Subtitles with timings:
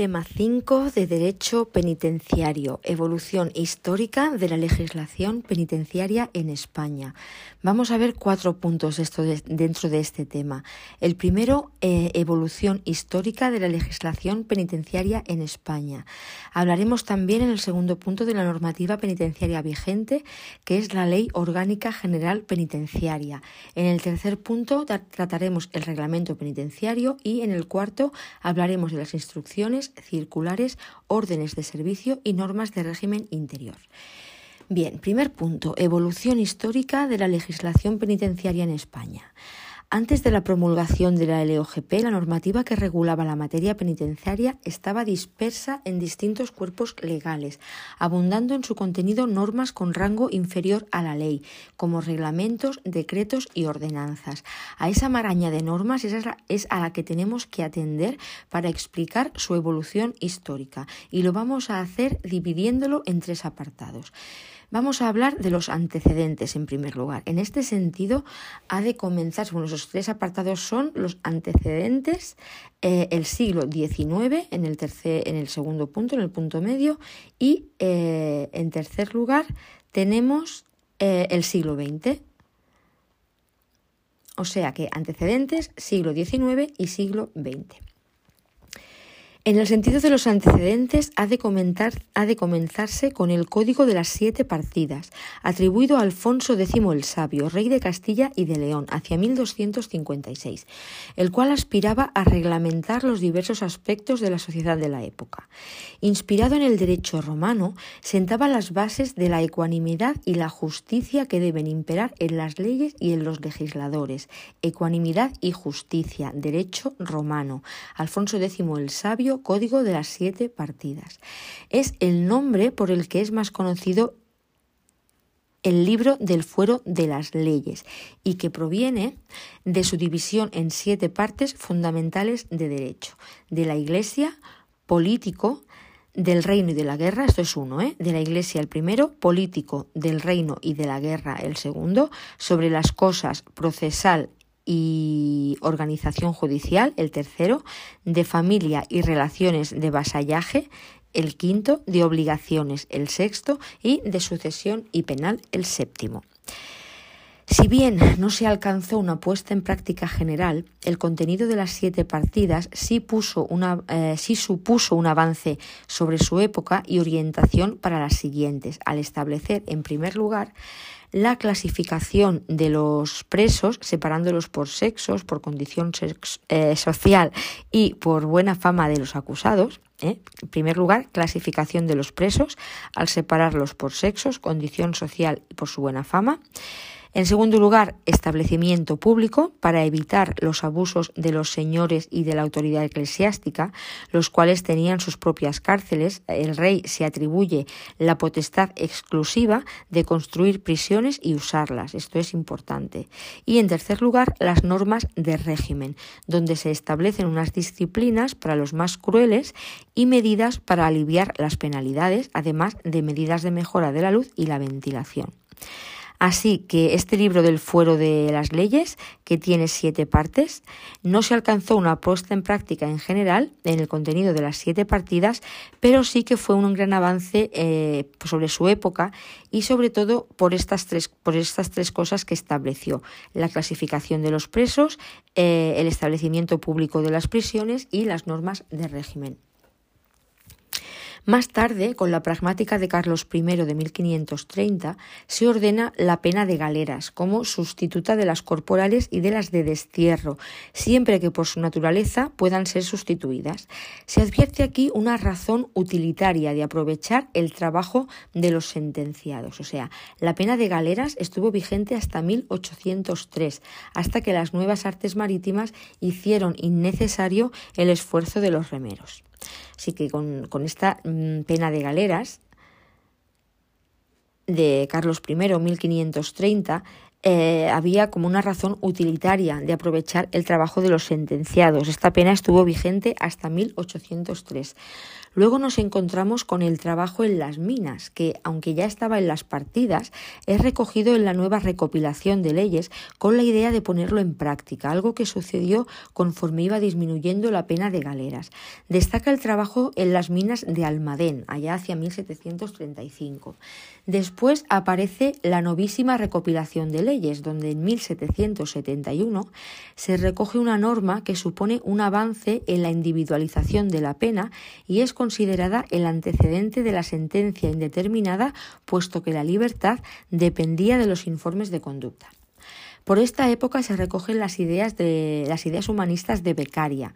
[0.00, 7.14] Tema 5 de Derecho Penitenciario, evolución histórica de la legislación penitenciaria en España.
[7.62, 8.96] Vamos a ver cuatro puntos
[9.44, 10.64] dentro de este tema.
[11.02, 16.06] El primero, eh, evolución histórica de la legislación penitenciaria en España.
[16.54, 20.24] Hablaremos también en el segundo punto de la normativa penitenciaria vigente,
[20.64, 23.42] que es la Ley Orgánica General Penitenciaria.
[23.74, 29.12] En el tercer punto trataremos el reglamento penitenciario y en el cuarto hablaremos de las
[29.12, 33.76] instrucciones circulares, órdenes de servicio y normas de régimen interior.
[34.68, 39.34] Bien, primer punto, evolución histórica de la legislación penitenciaria en España.
[39.92, 45.04] Antes de la promulgación de la LOGP, la normativa que regulaba la materia penitenciaria estaba
[45.04, 47.58] dispersa en distintos cuerpos legales,
[47.98, 51.42] abundando en su contenido normas con rango inferior a la ley,
[51.76, 54.44] como reglamentos, decretos y ordenanzas.
[54.78, 58.16] A esa maraña de normas es a la que tenemos que atender
[58.48, 64.12] para explicar su evolución histórica, y lo vamos a hacer dividiéndolo en tres apartados.
[64.70, 67.22] Vamos a hablar de los antecedentes en primer lugar.
[67.26, 68.24] En este sentido,
[68.68, 72.36] ha de comenzar, bueno, esos tres apartados son los antecedentes,
[72.80, 77.00] eh, el siglo XIX en el, en el segundo punto, en el punto medio,
[77.38, 79.44] y eh, en tercer lugar
[79.90, 80.64] tenemos
[81.00, 82.20] eh, el siglo XX.
[84.36, 87.89] O sea que antecedentes, siglo XIX y siglo XX.
[89.46, 94.44] En el sentido de los antecedentes, ha de, comenzarse con el Código de las Siete
[94.44, 95.10] Partidas,
[95.42, 100.66] atribuido a Alfonso X el Sabio, rey de Castilla y de León, hacia 1256,
[101.16, 105.48] el cual aspiraba a reglamentar los diversos aspectos de la sociedad de la época.
[106.02, 111.40] Inspirado en el derecho romano, sentaba las bases de la ecuanimidad y la justicia que
[111.40, 114.28] deben imperar en las leyes y en los legisladores.
[114.60, 117.62] Ecuanimidad y justicia, derecho romano.
[117.94, 121.20] Alfonso X el Sabio Código de las Siete Partidas.
[121.70, 124.14] Es el nombre por el que es más conocido
[125.62, 127.84] el libro del fuero de las leyes
[128.24, 129.18] y que proviene
[129.64, 133.16] de su división en siete partes fundamentales de derecho,
[133.50, 134.38] de la Iglesia,
[134.86, 135.62] político,
[136.14, 137.94] del reino y de la guerra, esto es uno, ¿eh?
[137.98, 142.70] de la Iglesia el primero, político, del reino y de la guerra el segundo, sobre
[142.70, 144.30] las cosas, procesal
[144.72, 147.64] y organización judicial, el tercero,
[148.04, 150.70] de familia y relaciones de vasallaje,
[151.12, 156.22] el quinto, de obligaciones, el sexto, y de sucesión y penal, el séptimo.
[157.48, 162.04] Si bien no se alcanzó una puesta en práctica general, el contenido de las siete
[162.04, 167.98] partidas sí, puso una, eh, sí supuso un avance sobre su época y orientación para
[167.98, 170.54] las siguientes, al establecer, en primer lugar,
[171.12, 175.92] la clasificación de los presos, separándolos por sexos, por condición
[176.48, 177.32] eh, social
[177.70, 179.80] y por buena fama de los acusados.
[180.00, 180.20] ¿eh?
[180.42, 182.56] En primer lugar, clasificación de los presos,
[182.94, 186.40] al separarlos por sexos, condición social y por su buena fama.
[187.12, 192.42] En segundo lugar, establecimiento público para evitar los abusos de los señores y de la
[192.42, 193.72] autoridad eclesiástica,
[194.12, 196.22] los cuales tenían sus propias cárceles.
[196.28, 197.66] El rey se atribuye
[197.98, 201.96] la potestad exclusiva de construir prisiones y usarlas.
[201.96, 203.08] Esto es importante.
[203.44, 205.96] Y en tercer lugar, las normas de régimen,
[206.28, 209.56] donde se establecen unas disciplinas para los más crueles
[209.96, 214.46] y medidas para aliviar las penalidades, además de medidas de mejora de la luz y
[214.46, 215.32] la ventilación.
[216.20, 220.62] Así que este libro del fuero de las leyes, que tiene siete partes,
[221.02, 224.84] no se alcanzó una puesta en práctica en general en el contenido de las siete
[224.84, 225.40] partidas,
[225.80, 229.12] pero sí que fue un gran avance eh, sobre su época
[229.50, 233.02] y sobre todo por estas tres, por estas tres cosas que estableció.
[233.32, 234.98] La clasificación de los presos,
[235.36, 239.38] eh, el establecimiento público de las prisiones y las normas de régimen.
[241.26, 246.56] Más tarde, con la pragmática de Carlos I de 1530, se ordena la pena de
[246.56, 250.38] galeras como sustituta de las corporales y de las de destierro,
[250.72, 253.68] siempre que por su naturaleza puedan ser sustituidas.
[254.06, 259.60] Se advierte aquí una razón utilitaria de aprovechar el trabajo de los sentenciados.
[259.60, 259.90] O sea,
[260.20, 263.60] la pena de galeras estuvo vigente hasta 1803,
[263.94, 269.22] hasta que las nuevas artes marítimas hicieron innecesario el esfuerzo de los remeros.
[269.76, 272.40] Así que con, esta mm, pena de galeras
[274.46, 276.82] de Carlos I, 1530,
[277.22, 281.88] eh, había como una razón utilitaria de aprovechar el trabajo de los sentenciados.
[281.88, 284.74] Esta pena estuvo vigente hasta 1803.
[285.32, 289.44] Luego nos encontramos con el trabajo en las minas, que aunque ya estaba en las
[289.44, 290.10] partidas,
[290.46, 294.90] es recogido en la nueva recopilación de leyes con la idea de ponerlo en práctica,
[294.90, 298.50] algo que sucedió conforme iba disminuyendo la pena de galeras.
[298.88, 303.54] Destaca el trabajo en las minas de Almadén, allá hacia 1735.
[304.06, 309.48] Después aparece la novísima recopilación de leyes, donde en 1771
[309.94, 314.50] se recoge una norma que supone un avance en la individualización de la pena
[314.86, 318.54] y es considerada el antecedente de la sentencia indeterminada,
[318.84, 320.00] puesto que la libertad
[320.30, 322.28] dependía de los informes de conducta.
[323.10, 327.12] Por esta época se recogen las ideas, de, las ideas humanistas de Beccaria.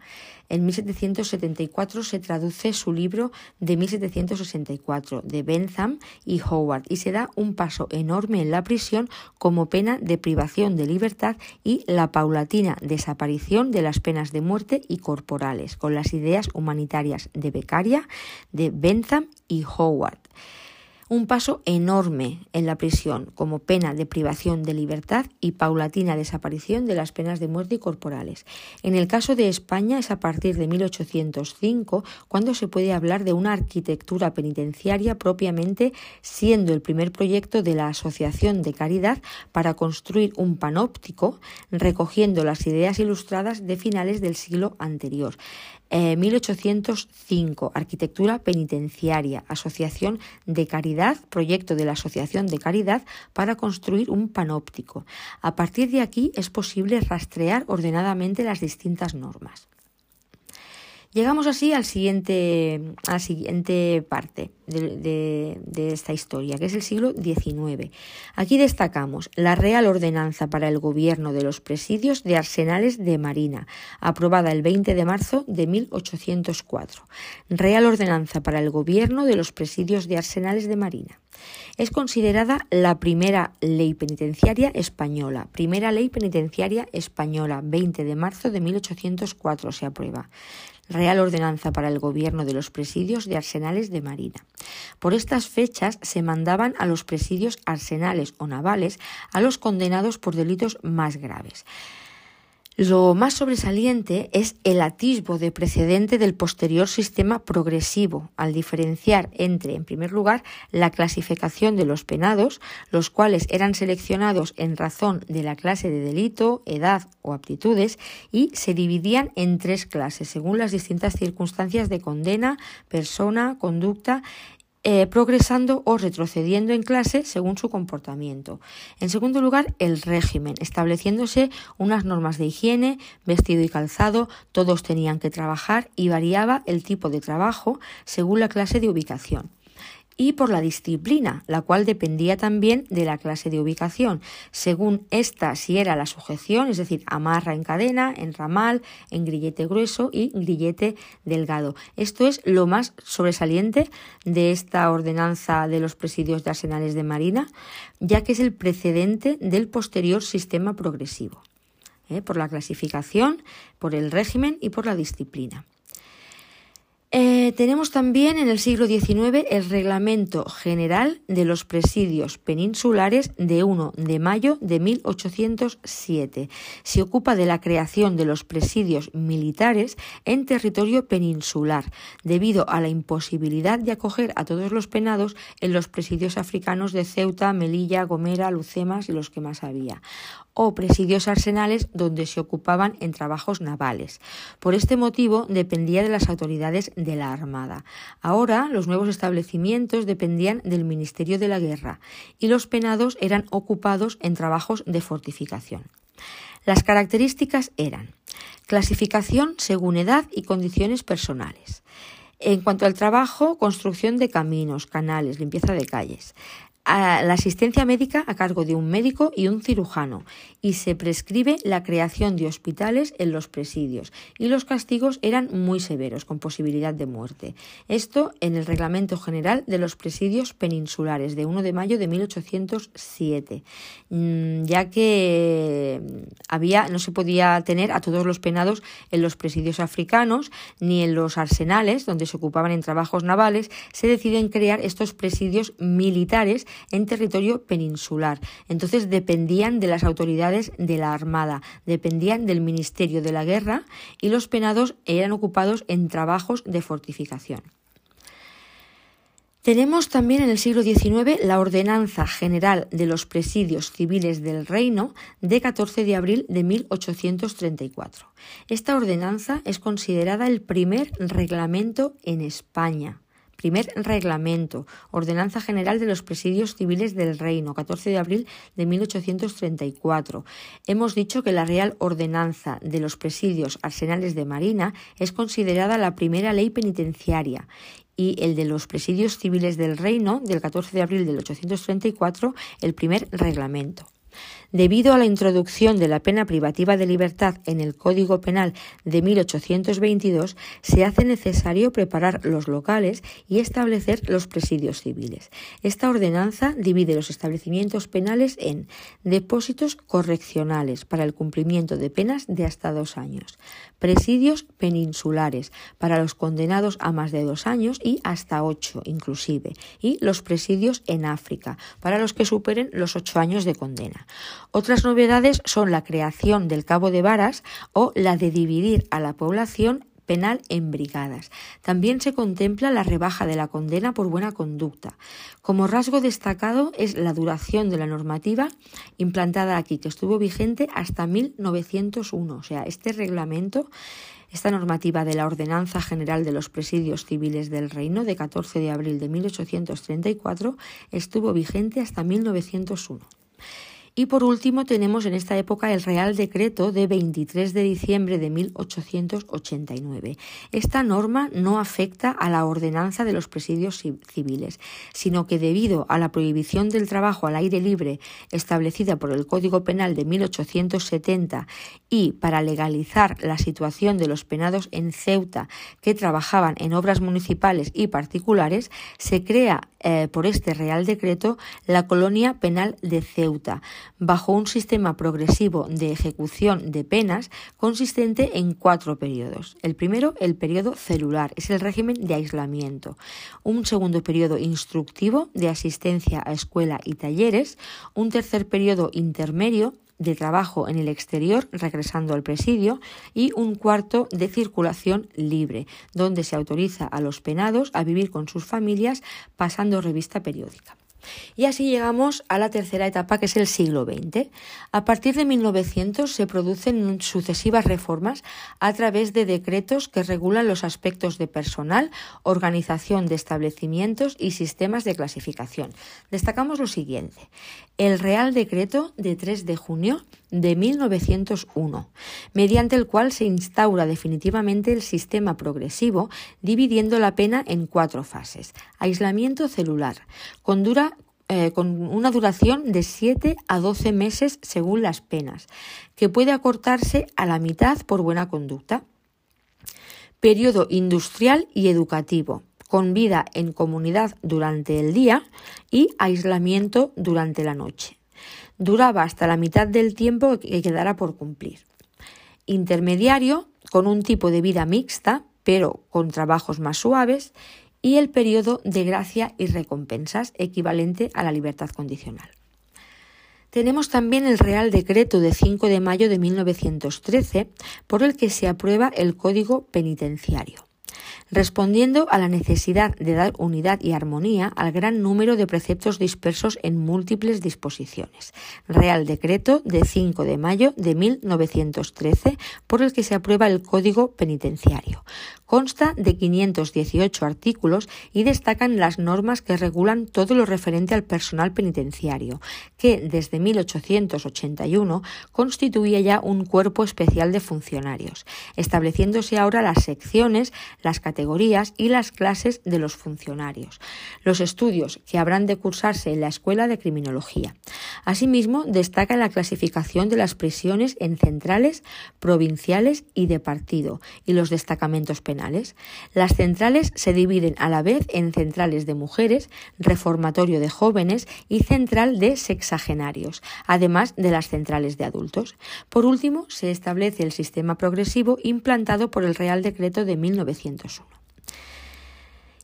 [0.49, 3.31] En 1774 se traduce su libro
[3.61, 9.07] de 1764 de Bentham y Howard y se da un paso enorme en la prisión
[9.37, 14.81] como pena de privación de libertad y la paulatina desaparición de las penas de muerte
[14.89, 18.05] y corporales con las ideas humanitarias de Beccaria,
[18.51, 20.24] de Bentham y Howard
[21.07, 26.87] un paso enorme en la prisión como pena de privación de libertad y paulatina desaparición
[26.87, 28.45] de las penas de muerte y corporales.
[28.81, 33.33] En el caso de España es a partir de 1805 cuando se puede hablar de
[33.33, 39.21] una arquitectura penitenciaria propiamente siendo el primer proyecto de la Asociación de Caridad
[39.51, 45.35] para construir un panóptico recogiendo las ideas ilustradas de finales del siglo anterior.
[45.91, 53.03] 1805, eh, Arquitectura Penitenciaria, Asociación de Caridad, proyecto de la Asociación de Caridad
[53.33, 55.05] para construir un panóptico.
[55.41, 59.67] A partir de aquí es posible rastrear ordenadamente las distintas normas.
[61.15, 62.81] Llegamos así a la siguiente
[64.09, 65.57] parte de,
[65.93, 67.89] esta historia, que es el siglo XIX.
[68.35, 73.65] Aquí destacamos la Real Ordenanza para el Gobierno de los Presidios de Arsenales de Marina,
[74.01, 77.07] aprobada el 20 de marzo de 1804.
[77.47, 81.21] Real Ordenanza para el Gobierno de los Presidios de Arsenales de Marina.
[81.77, 85.47] Es considerada la primera ley penitenciaria española.
[85.51, 90.29] Primera ley penitenciaria española, 20 de marzo de 1804 se aprueba.
[90.89, 94.45] Real Ordenanza para el Gobierno de los Presidios de Arsenales de Marina.
[94.99, 98.99] Por estas fechas se mandaban a los presidios arsenales o navales
[99.31, 101.65] a los condenados por delitos más graves.
[102.77, 109.75] Lo más sobresaliente es el atisbo de precedente del posterior sistema progresivo, al diferenciar entre,
[109.75, 112.59] en primer lugar, la clasificación de los penados,
[112.91, 117.97] los cuales eran seleccionados en razón de la clase de delito, edad o aptitudes,
[118.33, 122.57] y se dividían en tres clases, según las distintas circunstancias de condena,
[122.89, 124.21] persona, conducta
[124.87, 128.59] eh, progresando o retrocediendo en clase según su comportamiento.
[128.99, 131.49] En segundo lugar, el régimen, estableciéndose
[131.79, 137.09] unas normas de higiene, vestido y calzado, todos tenían que trabajar y variaba el tipo
[137.09, 139.54] de trabajo según la clase de ubicación
[140.17, 144.21] y por la disciplina, la cual dependía también de la clase de ubicación.
[144.51, 148.81] Según esta, si era la sujeción, es decir, amarra en cadena, en ramal,
[149.11, 150.95] en grillete grueso y grillete
[151.25, 151.75] delgado.
[151.97, 153.89] Esto es lo más sobresaliente
[154.23, 157.47] de esta ordenanza de los presidios de arsenales de Marina,
[157.99, 161.41] ya que es el precedente del posterior sistema progresivo,
[162.09, 162.21] ¿eh?
[162.21, 163.43] por la clasificación,
[163.79, 165.65] por el régimen y por la disciplina.
[167.17, 173.63] Eh, tenemos también en el siglo XIX el Reglamento General de los Presidios Peninsulares de
[173.63, 176.49] 1 de mayo de 1807.
[176.83, 179.95] Se ocupa de la creación de los presidios militares
[180.25, 181.85] en territorio peninsular,
[182.25, 187.05] debido a la imposibilidad de acoger a todos los penados en los presidios africanos de
[187.05, 190.01] Ceuta, Melilla, Gomera, Lucemas y los que más había
[190.55, 194.19] o presidios arsenales donde se ocupaban en trabajos navales.
[194.59, 197.85] Por este motivo dependía de las autoridades de la Armada.
[198.21, 201.99] Ahora los nuevos establecimientos dependían del Ministerio de la Guerra
[202.39, 205.83] y los penados eran ocupados en trabajos de fortificación.
[206.65, 208.15] Las características eran
[208.65, 211.83] clasificación según edad y condiciones personales.
[212.39, 216.35] En cuanto al trabajo, construcción de caminos, canales, limpieza de calles
[216.85, 220.23] la asistencia médica a cargo de un médico y un cirujano
[220.61, 225.79] y se prescribe la creación de hospitales en los presidios y los castigos eran muy
[225.79, 227.55] severos con posibilidad de muerte.
[227.87, 233.63] Esto en el Reglamento General de los Presidios Peninsulares de 1 de mayo de 1807,
[234.09, 236.01] mm, ya que
[236.47, 241.15] había no se podía tener a todos los penados en los presidios africanos ni en
[241.15, 247.05] los arsenales donde se ocupaban en trabajos navales, se deciden crear estos presidios militares en
[247.05, 248.39] territorio peninsular.
[248.67, 253.83] Entonces dependían de las autoridades de la Armada, dependían del Ministerio de la Guerra
[254.21, 257.61] y los penados eran ocupados en trabajos de fortificación.
[259.65, 265.15] Tenemos también en el siglo XIX la Ordenanza General de los Presidios Civiles del Reino
[265.41, 268.27] de 14 de abril de 1834.
[268.67, 273.23] Esta ordenanza es considerada el primer reglamento en España.
[273.65, 280.45] Primer reglamento, Ordenanza General de los Presidios Civiles del Reino, 14 de abril de 1834.
[280.85, 286.15] Hemos dicho que la Real Ordenanza de los Presidios Arsenales de Marina es considerada la
[286.15, 287.67] primera ley penitenciaria
[288.15, 292.93] y el de los presidios civiles del reino del 14 de abril del 834, el
[292.93, 294.05] primer reglamento.
[294.71, 298.73] Debido a la introducción de la pena privativa de libertad en el Código Penal
[299.03, 305.49] de 1822, se hace necesario preparar los locales y establecer los presidios civiles.
[305.81, 308.87] Esta ordenanza divide los establecimientos penales en
[309.23, 313.57] depósitos correccionales para el cumplimiento de penas de hasta dos años,
[313.99, 320.17] presidios peninsulares para los condenados a más de dos años y hasta ocho inclusive, y
[320.21, 324.27] los presidios en África para los que superen los ocho años de condena.
[324.71, 329.33] Otras novedades son la creación del cabo de varas o la de dividir a la
[329.33, 331.51] población penal en brigadas.
[331.81, 335.17] También se contempla la rebaja de la condena por buena conducta.
[335.61, 338.69] Como rasgo destacado es la duración de la normativa
[339.17, 342.55] implantada aquí, que estuvo vigente hasta 1901.
[342.55, 343.89] O sea, este reglamento,
[344.51, 348.91] esta normativa de la Ordenanza General de los Presidios Civiles del Reino de 14 de
[348.91, 350.77] abril de 1834
[351.11, 353.44] estuvo vigente hasta 1901.
[354.17, 358.49] Y por último tenemos en esta época el Real Decreto de 23 de diciembre de
[358.49, 360.37] 1889.
[360.71, 364.79] Esta norma no afecta a la ordenanza de los presidios civiles,
[365.13, 369.83] sino que debido a la prohibición del trabajo al aire libre establecida por el Código
[369.83, 371.67] Penal de 1870
[372.09, 375.67] y para legalizar la situación de los penados en Ceuta
[375.99, 381.57] que trabajaban en obras municipales y particulares, se crea eh, por este Real Decreto
[381.87, 383.81] la colonia penal de Ceuta,
[384.19, 389.77] bajo un sistema progresivo de ejecución de penas consistente en cuatro periodos.
[389.81, 393.17] El primero, el periodo celular, es el régimen de aislamiento.
[393.63, 397.77] Un segundo periodo instructivo de asistencia a escuela y talleres.
[398.13, 402.99] Un tercer periodo intermedio de trabajo en el exterior regresando al presidio
[403.33, 408.47] y un cuarto de circulación libre, donde se autoriza a los penados a vivir con
[408.47, 409.23] sus familias
[409.55, 410.95] pasando revista periódica.
[411.55, 414.49] Y así llegamos a la tercera etapa, que es el siglo XX.
[414.91, 418.43] A partir de 1900 se producen sucesivas reformas
[418.79, 422.11] a través de decretos que regulan los aspectos de personal,
[422.43, 425.91] organización de establecimientos y sistemas de clasificación.
[426.31, 427.49] Destacamos lo siguiente.
[427.97, 430.25] El Real Decreto de 3 de junio
[430.61, 432.09] de 1901,
[432.53, 436.29] mediante el cual se instaura definitivamente el sistema progresivo,
[436.61, 438.73] dividiendo la pena en cuatro fases.
[438.99, 440.17] Aislamiento celular,
[440.61, 440.83] con,
[441.47, 445.67] eh, una duración de 7 a 12 meses según las penas,
[446.15, 449.03] que puede acortarse a la mitad por buena conducta.
[450.39, 455.43] Periodo industrial y educativo, con vida en comunidad durante el día
[455.91, 458.17] y aislamiento durante la noche
[458.77, 461.79] duraba hasta la mitad del tiempo que quedara por cumplir.
[462.65, 467.53] Intermediario, con un tipo de vida mixta, pero con trabajos más suaves,
[468.01, 472.49] y el periodo de gracia y recompensas, equivalente a la libertad condicional.
[473.71, 477.67] Tenemos también el Real Decreto de 5 de mayo de 1913,
[478.07, 480.84] por el que se aprueba el Código Penitenciario
[481.51, 486.79] respondiendo a la necesidad de dar unidad y armonía al gran número de preceptos dispersos
[486.83, 488.53] en múltiples disposiciones.
[488.87, 492.57] Real Decreto de 5 de mayo de 1913
[492.87, 495.23] por el que se aprueba el Código Penitenciario.
[495.65, 501.73] Consta de 518 artículos y destacan las normas que regulan todo lo referente al personal
[501.73, 502.61] penitenciario,
[502.97, 508.45] que desde 1881 constituía ya un cuerpo especial de funcionarios,
[508.75, 513.99] estableciéndose ahora las secciones, las categorías y las clases de los funcionarios,
[514.43, 517.75] los estudios que habrán de cursarse en la Escuela de Criminología.
[518.23, 522.03] Asimismo, destaca la clasificación de las prisiones en centrales,
[522.39, 525.54] provinciales y de partido, y los destacamentos penales.
[526.33, 529.69] Las centrales se dividen a la vez en centrales de mujeres,
[529.99, 535.75] reformatorio de jóvenes y central de sexagenarios, además de las centrales de adultos.
[536.09, 541.44] Por último, se establece el sistema progresivo implantado por el Real Decreto de 1901.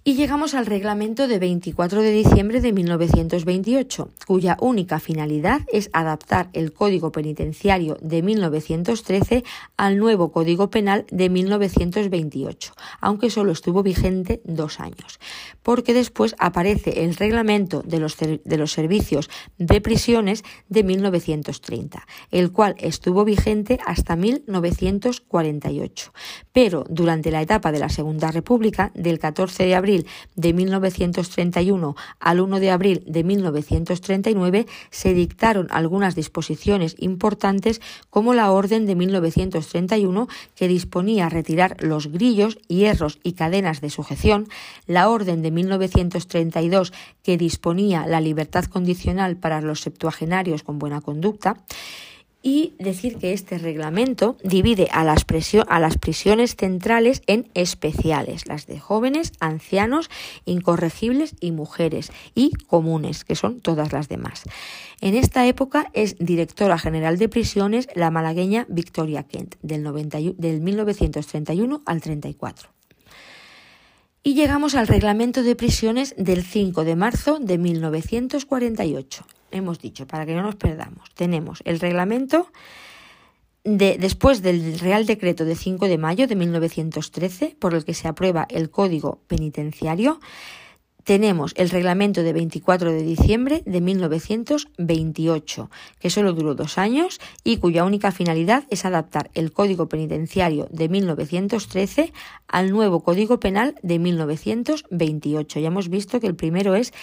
[0.04, 6.50] Y llegamos al reglamento de 24 de diciembre de 1928, cuya única finalidad es adaptar
[6.54, 9.44] el Código Penitenciario de 1913
[9.78, 15.20] al nuevo Código Penal de 1928, aunque solo estuvo vigente dos años,
[15.62, 19.30] porque después aparece el reglamento de los, de los servicios
[19.60, 26.12] de prisiones de 1930, el cual estuvo vigente hasta 1948.
[26.52, 29.91] Pero durante la etapa de la Segunda República, del 14 de abril
[30.36, 38.52] de 1931 al 1 de abril de 1939 se dictaron algunas disposiciones importantes como la
[38.52, 44.48] Orden de 1931 que disponía retirar los grillos, hierros y cadenas de sujeción,
[44.88, 46.94] la Orden de 1932
[47.24, 51.58] que disponía la libertad condicional para los septuagenarios con buena conducta,
[52.44, 55.26] y decir que este reglamento divide a las,
[55.68, 60.10] a las, prisiones centrales en especiales, las de jóvenes, ancianos,
[60.46, 64.44] incorregibles y mujeres, y comunes, que son todas las demás.
[65.02, 69.84] En esta época es directora general de prisiones la malagueña Victoria Kent, del,
[70.38, 72.70] del 1931 al 34.
[74.24, 80.26] Y llegamos al reglamento de prisiones del 5 de marzo de 1948 hemos dicho, para
[80.26, 82.48] que no nos perdamos, tenemos el reglamento
[83.64, 88.08] de, después del Real Decreto de 5 de mayo de 1913, por el que se
[88.08, 90.20] aprueba el Código Penitenciario,
[91.04, 97.58] tenemos el reglamento de 24 de diciembre de 1928, que solo duró dos años y
[97.58, 102.14] cuya única finalidad es adaptar el Código Penitenciario de 1913
[102.48, 105.60] al nuevo Código Penal de 1928.
[105.60, 106.94] Ya hemos visto que el primero es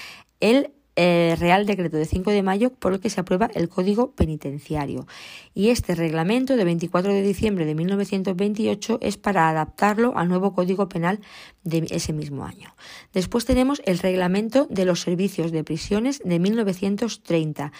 [0.40, 4.10] el eh, Real Decreto de 5 de mayo por el que se aprueba el Código
[4.10, 5.06] Penitenciario.
[5.54, 10.88] Y este reglamento de 24 de diciembre de 1928 es para adaptarlo al nuevo Código
[10.88, 11.20] Penal
[11.62, 12.74] de ese mismo año.
[13.12, 17.70] Después tenemos el Reglamento de los Servicios de Prisiones de 1930,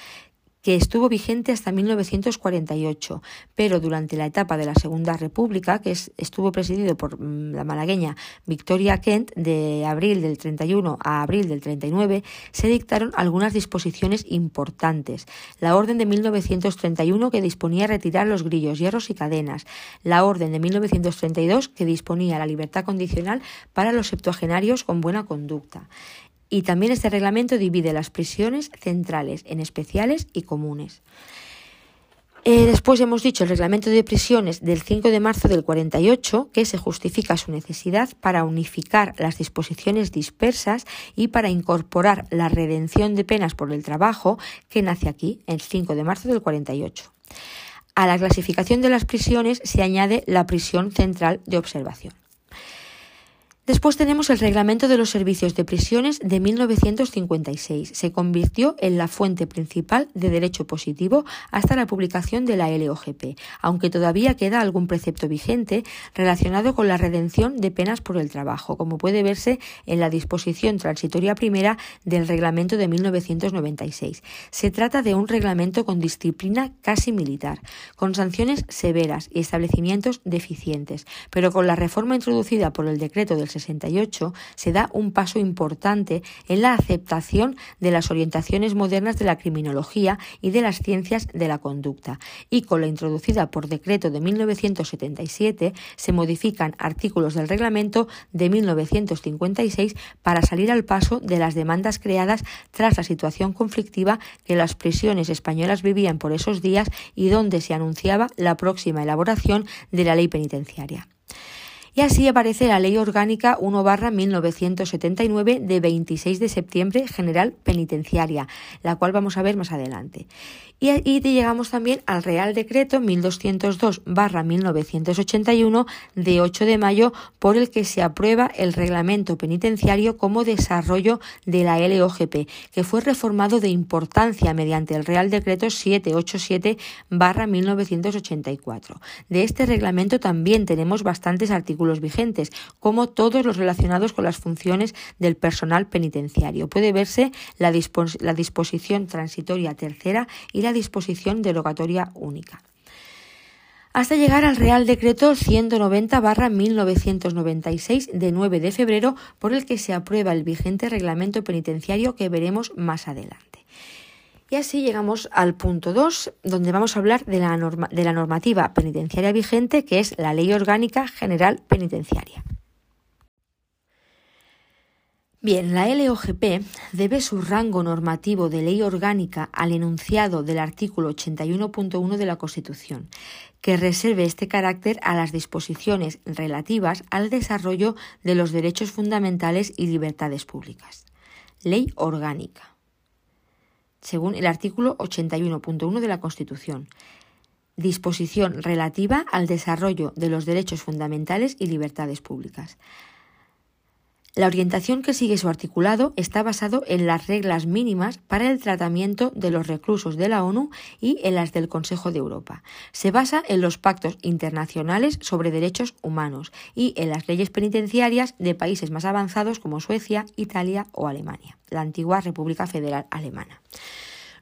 [0.63, 3.23] que estuvo vigente hasta 1948,
[3.55, 8.17] pero durante la etapa de la Segunda República, que estuvo presidido por mm, la malagueña
[8.47, 15.27] Victoria Kent, de abril del 31 a abril del 39, se dictaron algunas disposiciones importantes.
[15.61, 19.67] La Orden de 1931 que disponía retirar los grillos, hierros y cadenas.
[20.03, 25.89] La Orden de 1932 que disponía la libertad condicional para los septuagenarios con buena conducta.
[26.51, 31.03] Y también este reglamento divide las prisiones centrales en especiales y comunes.
[32.45, 36.65] Eh, después hemos dicho el reglamento de prisiones del 5 de marzo del 48, que
[36.65, 43.25] se justifica su necesidad para unificar las disposiciones dispersas y para incorporar la redención de
[43.25, 47.13] penas por el trabajo, que nace aquí, el 5 de marzo del 48.
[47.95, 52.15] A la clasificación de las prisiones se añade la prisión central de observación.
[53.69, 57.91] Después tenemos el Reglamento de los Servicios de Prisiones de 1956.
[57.93, 63.39] Se convirtió en la fuente principal de derecho positivo hasta la publicación de la LOGP,
[63.61, 68.79] aunque todavía queda algún precepto vigente relacionado con la redención de penas por el trabajo,
[68.79, 71.77] como puede verse en la disposición transitoria primera
[72.07, 74.23] del Reglamento de 1996.
[74.51, 77.61] Se trata de un reglamento con disciplina casi militar,
[77.97, 83.51] con sanciones severas y establecimientos deficientes, pero con la reforma introducida por el decreto del
[83.59, 90.19] se da un paso importante en la aceptación de las orientaciones modernas de la criminología
[90.41, 92.19] y de las ciencias de la conducta,
[92.51, 99.95] y con la introducida por decreto de 1977 se modifican artículos del reglamento de 1956
[100.23, 105.29] para salir al paso de las demandas creadas tras la situación conflictiva que las prisiones
[105.29, 110.29] españolas vivían por esos días y donde se anunciaba la próxima elaboración de la ley
[110.29, 111.09] penitenciaria
[111.99, 113.83] y así aparece la Ley Orgánica 1
[114.13, 118.47] 1979 de 26 de septiembre General Penitenciaria,
[118.85, 120.29] la cual vamos a ver más adelante.
[120.81, 127.71] Y, y llegamos también al Real Decreto 1202 1981 de 8 de mayo por el
[127.71, 133.69] que se aprueba el reglamento penitenciario como desarrollo de la LOGP, que fue reformado de
[133.69, 136.79] importancia mediante el Real Decreto 787
[137.11, 139.01] 1984.
[139.29, 144.95] De este reglamento también tenemos bastantes artículos vigentes, como todos los relacionados con las funciones
[145.19, 146.69] del personal penitenciario.
[146.69, 147.73] Puede verse la,
[148.21, 152.63] la disposición transitoria tercera y la disposición derogatoria única
[153.99, 160.33] hasta llegar al Real Decreto 190-1996 de 9 de febrero, por el que se aprueba
[160.33, 163.65] el vigente reglamento penitenciario que veremos más adelante.
[164.51, 167.59] Y así llegamos al punto 2, donde vamos a hablar de la,
[167.91, 172.45] de la normativa penitenciaria vigente, que es la Ley Orgánica General Penitenciaria.
[175.41, 182.17] Bien, la LOGP debe su rango normativo de ley orgánica al enunciado del artículo 81.1
[182.17, 183.09] de la Constitución,
[183.61, 189.87] que reserve este carácter a las disposiciones relativas al desarrollo de los derechos fundamentales y
[189.87, 191.07] libertades públicas.
[191.63, 192.75] Ley orgánica.
[194.01, 196.89] Según el artículo 81.1 de la Constitución.
[197.77, 202.77] Disposición relativa al desarrollo de los derechos fundamentales y libertades públicas.
[204.39, 209.33] La orientación que sigue su articulado está basado en las reglas mínimas para el tratamiento
[209.35, 210.71] de los reclusos de la ONU
[211.01, 212.63] y en las del Consejo de Europa.
[212.93, 218.55] Se basa en los pactos internacionales sobre derechos humanos y en las leyes penitenciarias de
[218.55, 223.61] países más avanzados como Suecia, Italia o Alemania, la antigua República Federal Alemana.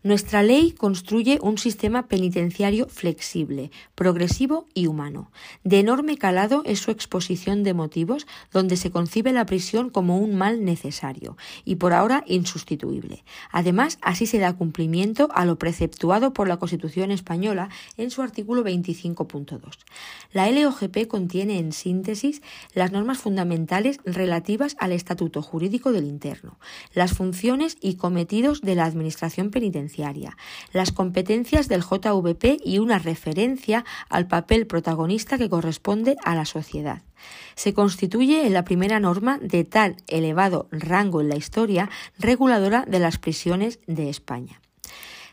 [0.06, 5.32] Nuestra ley construye un sistema penitenciario flexible, progresivo y humano.
[5.64, 10.36] De enorme calado es su exposición de motivos donde se concibe la prisión como un
[10.36, 13.24] mal necesario y por ahora insustituible.
[13.50, 18.62] Además, así se da cumplimiento a lo preceptuado por la Constitución española en su artículo
[18.62, 19.58] 25.2.
[20.32, 22.42] La LOGP contiene en síntesis
[22.74, 26.60] las normas fundamentales relativas al estatuto jurídico del interno,
[26.94, 29.95] las funciones y cometidos de la Administración penitenciaria
[30.72, 37.02] las competencias del JVP y una referencia al papel protagonista que corresponde a la sociedad.
[37.54, 42.98] Se constituye en la primera norma de tal elevado rango en la historia reguladora de
[42.98, 44.60] las prisiones de España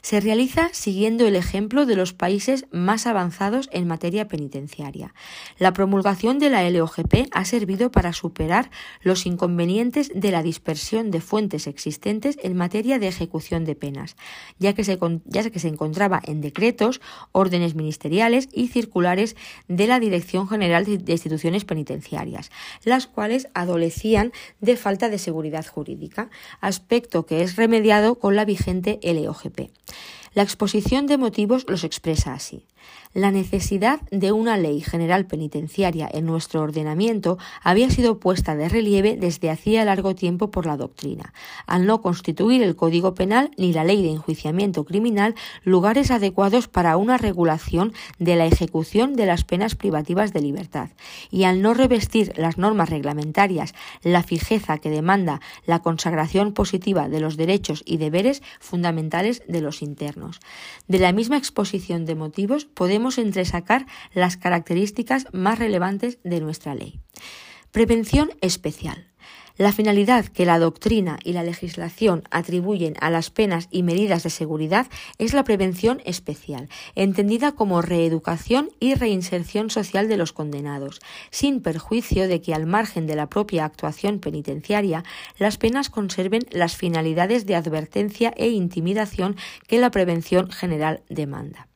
[0.03, 5.15] se realiza siguiendo el ejemplo de los países más avanzados en materia penitenciaria.
[5.57, 8.69] La promulgación de la LOGP ha servido para superar
[9.01, 14.17] los inconvenientes de la dispersión de fuentes existentes en materia de ejecución de penas,
[14.59, 14.99] ya que se,
[15.69, 16.99] encontraba en decretos,
[17.31, 19.37] órdenes ministeriales y circulares
[19.69, 22.51] de la Dirección General de Instituciones Penitenciarias,
[22.83, 28.99] las cuales adolecían de falta de seguridad jurídica, aspecto que es remediado con la vigente
[29.01, 29.71] LOGP.
[30.33, 32.65] La exposición de motivos los expresa así.
[33.13, 39.15] La necesidad de una ley general penitenciaria en nuestro ordenamiento había sido puesta de relieve
[39.15, 41.31] desde hacía largo tiempo por la doctrina,
[41.67, 46.97] al no constituir el Código Penal ni la ley de enjuiciamiento criminal lugares adecuados para
[46.97, 50.89] una regulación de la ejecución de las penas privativas de libertad,
[51.29, 57.19] y al no revestir las normas reglamentarias la fijeza que demanda la consagración positiva de
[57.19, 60.39] los derechos y deberes fundamentales de los internos.
[60.87, 66.99] De la misma exposición de motivos podemos entresacar las características más relevantes de nuestra ley.
[67.71, 69.13] Prevención especial.
[69.55, 74.31] La finalidad que la doctrina y la legislación atribuyen a las penas y medidas de
[74.31, 74.87] seguridad
[75.19, 82.27] es la prevención especial, entendida como reeducación y reinserción social de los condenados, sin perjuicio
[82.27, 85.03] de que al margen de la propia actuación penitenciaria
[85.37, 89.35] las penas conserven las finalidades de advertencia e intimidación
[89.67, 91.67] que la prevención general demanda.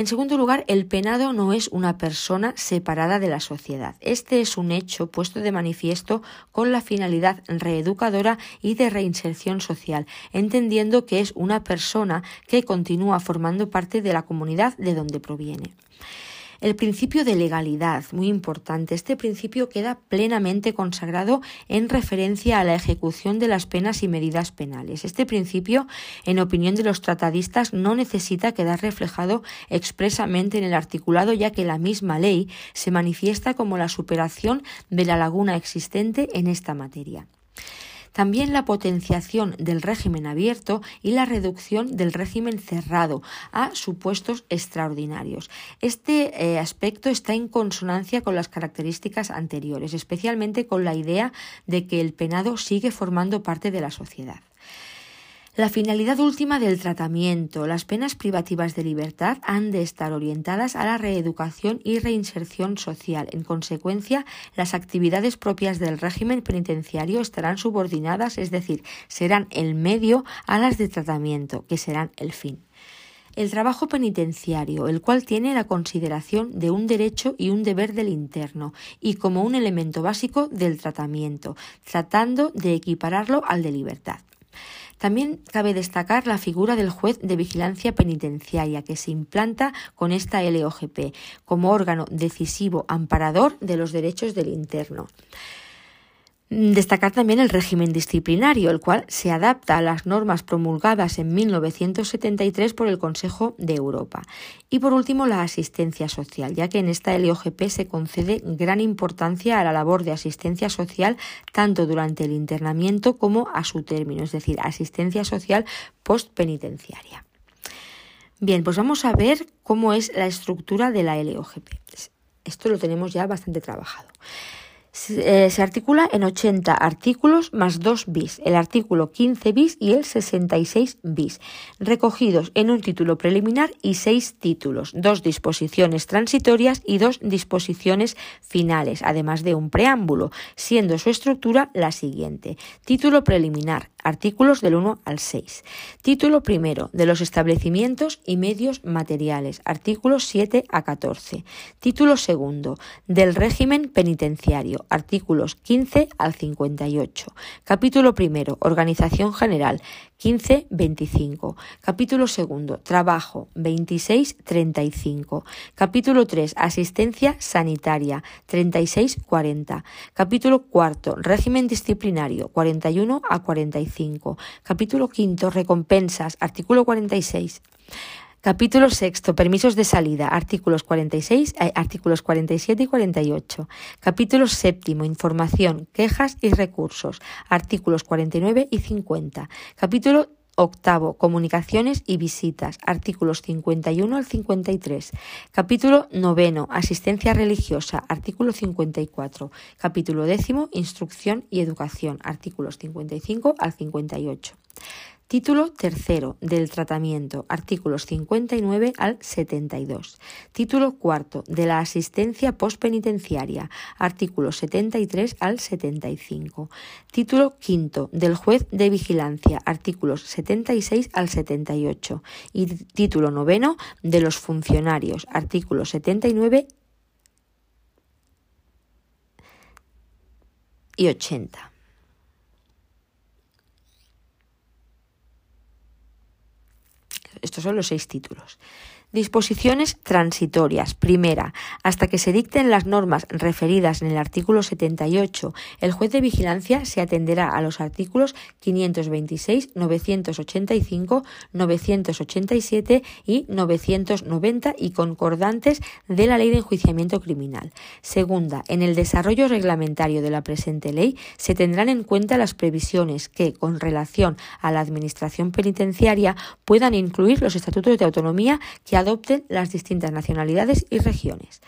[0.00, 3.96] En segundo lugar, el penado no es una persona separada de la sociedad.
[4.00, 10.06] Este es un hecho puesto de manifiesto con la finalidad reeducadora y de reinserción social,
[10.32, 15.74] entendiendo que es una persona que continúa formando parte de la comunidad de donde proviene.
[16.60, 18.94] El principio de legalidad, muy importante.
[18.94, 24.52] Este principio queda plenamente consagrado en referencia a la ejecución de las penas y medidas
[24.52, 25.06] penales.
[25.06, 25.86] Este principio,
[26.26, 31.64] en opinión de los tratadistas, no necesita quedar reflejado expresamente en el articulado, ya que
[31.64, 37.26] la misma ley se manifiesta como la superación de la laguna existente en esta materia
[38.12, 45.50] también la potenciación del régimen abierto y la reducción del régimen cerrado a supuestos extraordinarios.
[45.80, 51.32] Este eh, aspecto está en consonancia con las características anteriores, especialmente con la idea
[51.66, 54.40] de que el penado sigue formando parte de la sociedad.
[55.56, 60.84] La finalidad última del tratamiento, las penas privativas de libertad han de estar orientadas a
[60.84, 63.28] la reeducación y reinserción social.
[63.32, 70.24] En consecuencia, las actividades propias del régimen penitenciario estarán subordinadas, es decir, serán el medio
[70.46, 72.60] a las de tratamiento, que serán el fin.
[73.34, 78.08] El trabajo penitenciario, el cual tiene la consideración de un derecho y un deber del
[78.08, 84.20] interno, y como un elemento básico del tratamiento, tratando de equipararlo al de libertad.
[85.00, 90.42] También cabe destacar la figura del juez de vigilancia penitenciaria que se implanta con esta
[90.42, 95.06] LOGP como órgano decisivo amparador de los derechos del interno.
[96.52, 101.32] Mm, destacar también el régimen disciplinario, el cual se adapta a las normas promulgadas en
[101.32, 104.22] 1973 por el Consejo de Europa.
[104.68, 109.60] Y por último, la asistencia social, ya que en esta LOGP se concede gran importancia
[109.60, 111.16] a la labor de asistencia social
[111.52, 115.64] tanto durante el internamiento como a su término, es decir, asistencia social
[116.02, 117.24] postpenitenciaria.
[118.40, 121.68] Bien, pues vamos a ver cómo es la estructura de la LOGP.
[122.44, 124.08] Esto lo tenemos ya bastante trabajado.
[125.08, 130.04] Eh, se, articula en 80 artículos más 2 bis, el artículo 15 bis y el
[130.04, 131.40] 66 bis,
[131.78, 139.02] recogidos en un título preliminar y seis títulos, dos disposiciones transitorias y dos disposiciones finales,
[139.04, 142.58] además de un preámbulo, siendo su estructura la siguiente.
[142.84, 145.64] Título preliminar, artículos del 1 al 6.
[146.02, 151.44] Título primero, de los establecimientos y medios materiales, artículos 7 a 14.
[151.78, 157.32] Título segundo, del régimen penitenciario artículos 15 al 58.
[157.64, 159.80] Capítulo primero, Organización General,
[160.20, 161.56] 15-25.
[161.80, 165.44] Capítulo segundo, Trabajo, 26-35.
[165.74, 169.82] Capítulo 3, Asistencia Sanitaria, 36-40.
[170.12, 174.36] Capítulo cuarto, Régimen Disciplinario, 41 a 45.
[174.62, 177.62] Capítulo quinto, Recompensas, artículo 46.
[178.42, 183.68] Capítulo sexto, permisos de salida, artículos 46, eh, artículos 47 y 48.
[184.00, 189.50] Capítulo séptimo, información, quejas y recursos, artículos 49 y 50.
[189.76, 195.10] Capítulo octavo, comunicaciones y visitas, artículos 51 al 53.
[195.52, 199.50] Capítulo noveno, asistencia religiosa, artículo 54.
[199.76, 204.54] Capítulo décimo, instrucción y educación, artículos 55 al 58.
[205.30, 210.18] Título tercero del tratamiento, artículos 59 al 72.
[210.50, 216.68] Título cuarto de la asistencia postpenitenciaria, artículos 73 al 75.
[217.12, 222.24] Título quinto del juez de vigilancia, artículos 76 al 78.
[222.52, 226.66] Y título noveno de los funcionarios, artículos 79
[230.96, 231.69] y 80.
[237.42, 238.58] Estos son los seis títulos.
[239.12, 240.94] Disposiciones transitorias.
[240.94, 246.20] Primera, hasta que se dicten las normas referidas en el artículo 78, el juez de
[246.20, 256.38] vigilancia se atenderá a los artículos 526, 985, 987 y 990 y concordantes de la
[256.38, 257.72] Ley de Enjuiciamiento Criminal.
[258.02, 263.28] Segunda, en el desarrollo reglamentario de la presente ley se tendrán en cuenta las previsiones
[263.28, 269.44] que, con relación a la Administración penitenciaria, puedan incluir los estatutos de autonomía que adopten
[269.48, 271.60] las distintas nacionalidades y regiones.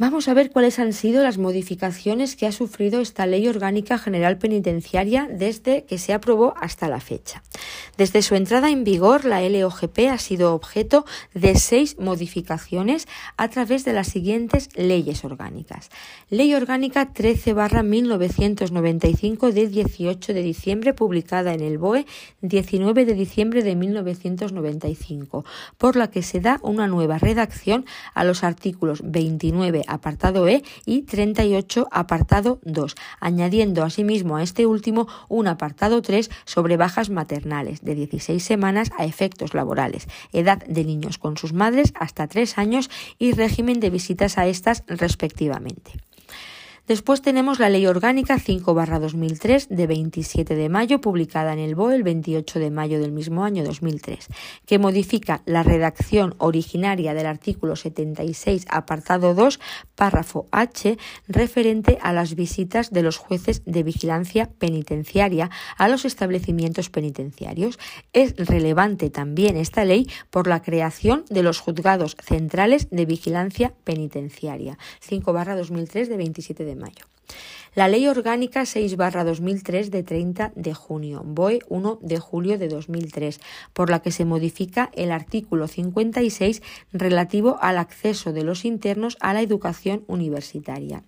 [0.00, 4.38] Vamos a ver cuáles han sido las modificaciones que ha sufrido esta Ley Orgánica General
[4.38, 7.42] Penitenciaria desde que se aprobó hasta la fecha.
[7.98, 13.84] Desde su entrada en vigor, la LOGP ha sido objeto de seis modificaciones a través
[13.84, 15.90] de las siguientes leyes orgánicas.
[16.30, 22.06] Ley Orgánica 13-1995 de 18 de diciembre, publicada en el BOE
[22.40, 25.44] 19 de diciembre de 1995,
[25.76, 27.84] por la que se da una nueva redacción
[28.14, 35.06] a los artículos 29 apartado E y 38 apartado 2, añadiendo asimismo a este último
[35.28, 41.18] un apartado 3 sobre bajas maternales de 16 semanas a efectos laborales, edad de niños
[41.18, 45.92] con sus madres hasta 3 años y régimen de visitas a estas respectivamente.
[46.90, 52.02] Después tenemos la Ley Orgánica 5-2003 de 27 de mayo, publicada en el BOE el
[52.02, 54.26] 28 de mayo del mismo año 2003,
[54.66, 59.60] que modifica la redacción originaria del artículo 76, apartado 2,
[59.94, 60.98] párrafo H,
[61.28, 65.48] referente a las visitas de los jueces de vigilancia penitenciaria
[65.78, 67.78] a los establecimientos penitenciarios.
[68.12, 74.76] Es relevante también esta ley por la creación de los juzgados centrales de vigilancia penitenciaria.
[75.08, 76.79] 5-2003 de 27 de mayo.
[77.76, 83.40] La Ley Orgánica 6-2003 de 30 de junio, BOE 1 de julio de 2003,
[83.72, 86.62] por la que se modifica el artículo 56
[86.92, 91.04] relativo al acceso de los internos a la educación universitaria.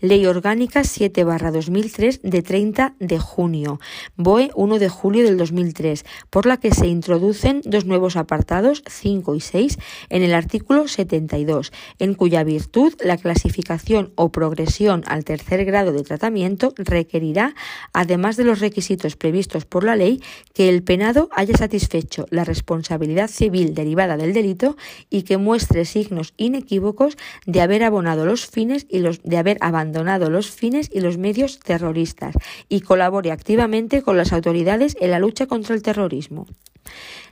[0.00, 3.80] Ley Orgánica 7-2003 de 30 de junio,
[4.16, 9.34] BOE 1 de julio del 2003, por la que se introducen dos nuevos apartados 5
[9.34, 9.78] y 6
[10.10, 16.02] en el artículo 72, en cuya virtud la clasificación o progresión al tercer grado de
[16.02, 17.54] tratamiento requerirá,
[17.94, 23.28] además de los requisitos previstos por la ley, que el penado haya satisfecho la responsabilidad
[23.28, 24.76] civil derivada del delito
[25.08, 29.56] y que muestre signos inequívocos de haber abonado los fines y los de haber
[29.86, 32.34] abandonado los fines y los medios terroristas
[32.68, 36.46] y colabore activamente con las autoridades en la lucha contra el terrorismo.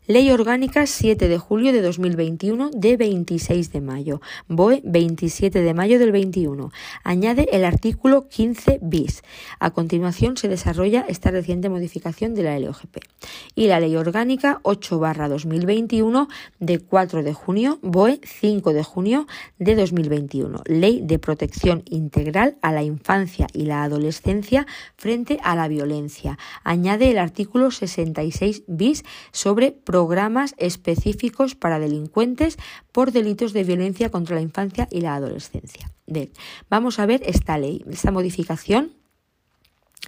[0.07, 4.21] Ley Orgánica 7 de julio de 2021 de 26 de mayo.
[4.49, 6.71] BOE 27 de mayo del 21.
[7.05, 9.23] Añade el artículo 15 bis.
[9.61, 12.99] A continuación se desarrolla esta reciente modificación de la LOGP.
[13.55, 17.79] Y la Ley Orgánica 8 barra 2021 de 4 de junio.
[17.81, 19.27] BOE 5 de junio
[19.59, 20.65] de 2021.
[20.67, 24.67] Ley de protección integral a la infancia y la adolescencia
[24.99, 26.37] frente a la violencia.
[26.63, 29.03] Añade el artículo 66 bis
[29.45, 32.57] sobre programas específicos para delincuentes
[32.93, 35.93] por delitos de violencia contra la infancia y la adolescencia.
[36.71, 38.93] vamos a ver esta ley, esta modificación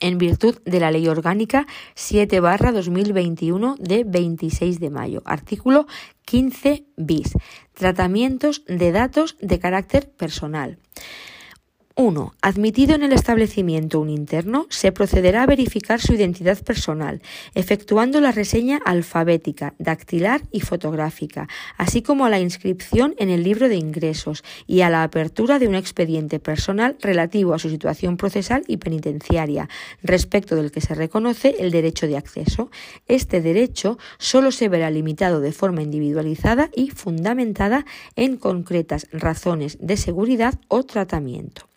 [0.01, 5.21] en virtud de la Ley Orgánica 7 2021 de 26 de mayo.
[5.27, 5.87] Artículo
[6.25, 7.35] 15 bis.
[7.75, 10.79] Tratamientos de datos de carácter personal.
[11.99, 12.35] 1.
[12.43, 17.23] Admitido en el establecimiento un interno, se procederá a verificar su identidad personal,
[17.55, 23.71] efectuando la reseña alfabética, dactilar y fotográfica, así como a la inscripción en el libro
[23.71, 28.63] de ingresos y a la apertura de un expediente personal relativo a su situación procesal
[28.67, 29.71] y penitenciaria,
[30.03, 32.71] respecto del que se reconoce el derecho de acceso.
[33.09, 39.97] Este derecho solo se verá limitado de forma individualizada y fundamentada en concretas razones de
[39.97, 41.67] seguridad o tratamiento.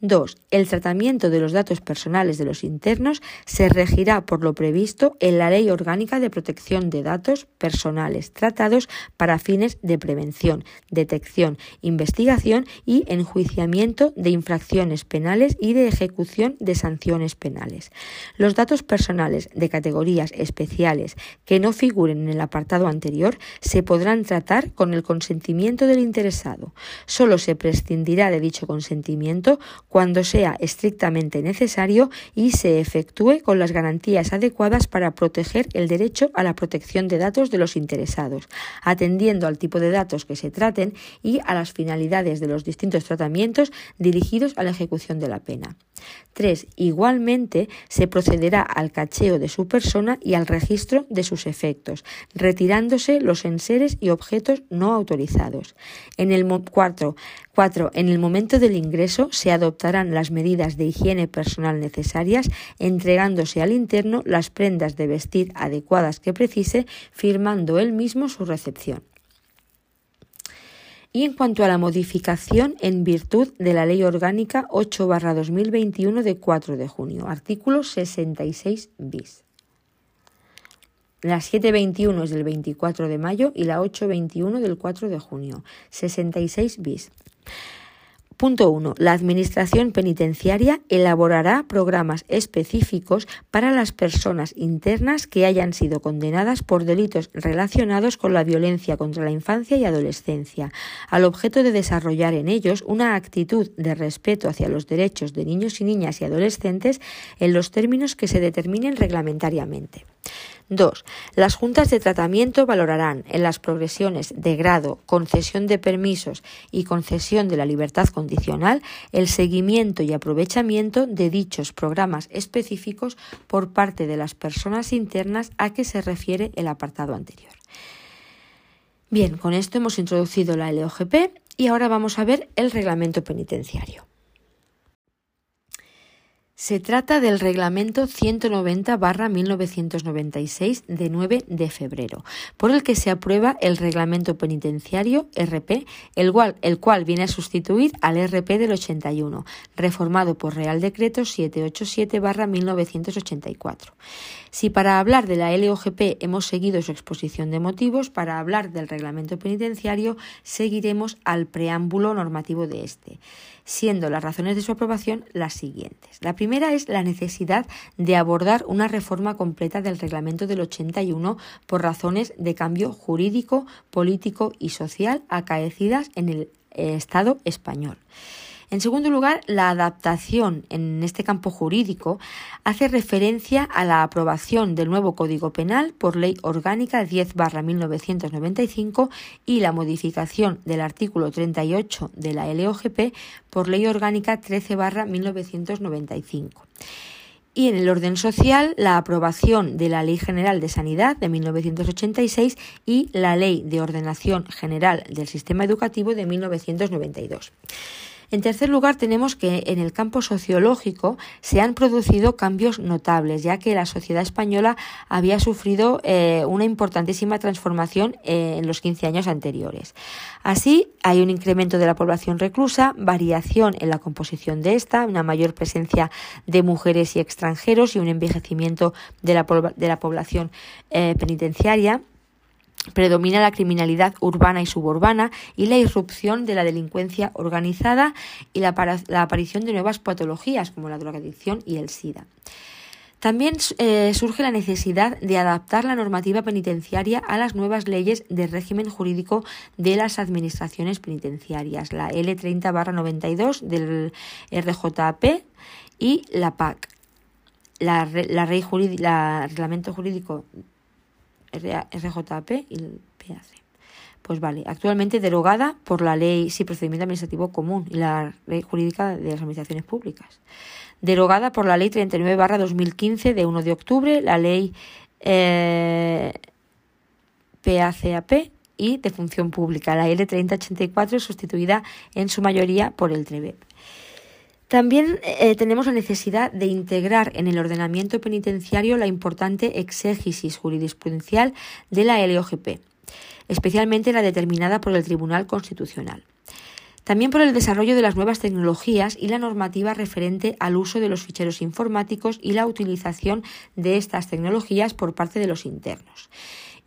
[0.00, 0.36] 2.
[0.52, 5.38] El tratamiento de los datos personales de los internos se regirá por lo previsto en
[5.38, 12.66] la Ley Orgánica de Protección de Datos Personales tratados para fines de prevención, detección, investigación
[12.86, 17.90] y enjuiciamiento de infracciones penales y de ejecución de sanciones penales.
[18.36, 24.24] Los datos personales de categorías especiales que no figuren en el apartado anterior se podrán
[24.24, 26.72] tratar con el consentimiento del interesado.
[27.06, 29.58] Solo se prescindirá de dicho consentimiento
[29.88, 36.30] cuando sea estrictamente necesario y se efectúe con las garantías adecuadas para proteger el derecho
[36.34, 38.48] a la protección de datos de los interesados,
[38.82, 43.04] atendiendo al tipo de datos que se traten y a las finalidades de los distintos
[43.04, 45.76] tratamientos dirigidos a la ejecución de la pena.
[46.34, 46.68] 3.
[46.76, 53.20] Igualmente se procederá al cacheo de su persona y al registro de sus efectos, retirándose
[53.20, 55.74] los enseres y objetos no autorizados.
[56.16, 57.16] En el 4.
[57.58, 57.90] 4.
[57.94, 63.72] En el momento del ingreso se adoptarán las medidas de higiene personal necesarias, entregándose al
[63.72, 69.02] interno las prendas de vestir adecuadas que precise, firmando él mismo su recepción.
[71.12, 76.76] y en cuanto a la modificación en virtud de la Ley Orgánica 8-2021 de 4
[76.76, 79.42] de junio, artículo 66 bis.
[81.22, 86.80] La 721 es del 24 de mayo y la 821 del 4 de junio, 66
[86.80, 87.10] bis.
[88.38, 88.94] Punto 1.
[88.98, 96.84] La Administración Penitenciaria elaborará programas específicos para las personas internas que hayan sido condenadas por
[96.84, 100.70] delitos relacionados con la violencia contra la infancia y adolescencia,
[101.08, 105.80] al objeto de desarrollar en ellos una actitud de respeto hacia los derechos de niños
[105.80, 107.00] y niñas y adolescentes
[107.40, 110.06] en los términos que se determinen reglamentariamente.
[110.68, 111.04] 2.
[111.34, 117.48] Las juntas de tratamiento valorarán en las progresiones de grado, concesión de permisos y concesión
[117.48, 123.16] de la libertad condicional el seguimiento y aprovechamiento de dichos programas específicos
[123.46, 127.52] por parte de las personas internas a que se refiere el apartado anterior.
[129.10, 131.14] Bien, con esto hemos introducido la LOGP
[131.56, 134.07] y ahora vamos a ver el reglamento penitenciario.
[136.60, 142.24] Se trata del Reglamento 190-1996 de 9 de febrero,
[142.56, 145.86] por el que se aprueba el Reglamento Penitenciario RP,
[146.16, 149.46] el cual, el cual viene a sustituir al RP del 81,
[149.76, 153.92] reformado por Real Decreto 787-1984.
[154.50, 158.88] Si para hablar de la LOGP hemos seguido su exposición de motivos, para hablar del
[158.88, 163.20] Reglamento Penitenciario seguiremos al preámbulo normativo de este
[163.68, 166.18] siendo las razones de su aprobación las siguientes.
[166.22, 167.66] La primera es la necesidad
[167.98, 174.52] de abordar una reforma completa del reglamento del 81 por razones de cambio jurídico, político
[174.58, 176.40] y social acaecidas en el
[176.70, 177.98] eh, Estado español.
[178.70, 182.18] En segundo lugar, la adaptación en este campo jurídico
[182.64, 189.08] hace referencia a la aprobación del nuevo Código Penal por Ley Orgánica 10-1995
[189.46, 193.14] y la modificación del artículo 38 de la LOGP
[193.48, 196.50] por Ley Orgánica 13-1995
[197.54, 202.58] y en el orden social la aprobación de la Ley General de Sanidad de 1986
[202.84, 207.50] y la Ley de Ordenación General del Sistema Educativo de 1992.
[208.30, 213.58] En tercer lugar, tenemos que en el campo sociológico se han producido cambios notables, ya
[213.58, 214.76] que la sociedad española
[215.08, 219.94] había sufrido eh, una importantísima transformación eh, en los 15 años anteriores.
[220.42, 225.22] Así, hay un incremento de la población reclusa, variación en la composición de esta, una
[225.22, 226.10] mayor presencia
[226.46, 229.46] de mujeres y extranjeros y un envejecimiento de la,
[229.98, 230.50] población
[230.90, 232.02] eh, penitenciaria
[232.92, 238.14] predomina la criminalidad urbana y suburbana y la irrupción de la delincuencia organizada
[238.52, 238.74] y la,
[239.14, 242.26] aparición de nuevas patologías como la drogadicción y el SIDA.
[243.20, 248.46] También eh, surge la necesidad de adaptar la normativa penitenciaria a las nuevas leyes de
[248.46, 249.44] régimen jurídico
[249.76, 254.12] de las administraciones penitenciarias, la L30-92 del
[254.52, 255.42] RJP
[255.98, 256.88] y la PAC,
[257.80, 258.46] la, la
[259.48, 260.44] Reglamento Jurídico
[261.52, 263.58] RJP y el PAC.
[264.22, 269.16] Pues vale, actualmente derogada por la ley, sí, procedimiento administrativo común y la ley jurídica
[269.16, 270.40] de las administraciones públicas.
[271.00, 274.74] Derogada por la ley 39 barra 2015 de 1 de octubre, la ley
[275.20, 276.34] eh,
[277.62, 281.82] PACAP y de función pública, la L3084 sustituida
[282.14, 283.67] en su mayoría por el TREVEP.
[284.68, 291.54] También eh, tenemos la necesidad de integrar en el ordenamiento penitenciario la importante exégesis jurisprudencial
[291.90, 292.78] de la LOGP,
[293.48, 296.22] especialmente la determinada por el Tribunal Constitucional.
[297.02, 301.08] También por el desarrollo de las nuevas tecnologías y la normativa referente al uso de
[301.08, 303.44] los ficheros informáticos y la utilización
[303.74, 306.28] de estas tecnologías por parte de los internos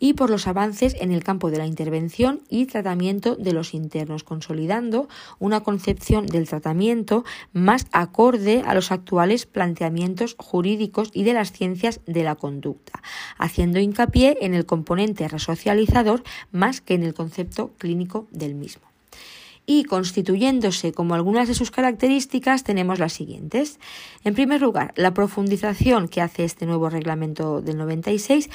[0.01, 4.23] y por los avances en el campo de la intervención y tratamiento de los internos,
[4.23, 7.23] consolidando una concepción del tratamiento
[7.53, 13.03] más acorde a los actuales planteamientos jurídicos y de las ciencias de la conducta,
[13.37, 18.91] haciendo hincapié en el componente resocializador más que en el concepto clínico del mismo
[19.65, 23.79] y constituyéndose como algunas de sus características tenemos las siguientes.
[24.23, 28.49] En primer lugar, la profundización que hace este nuevo reglamento del 96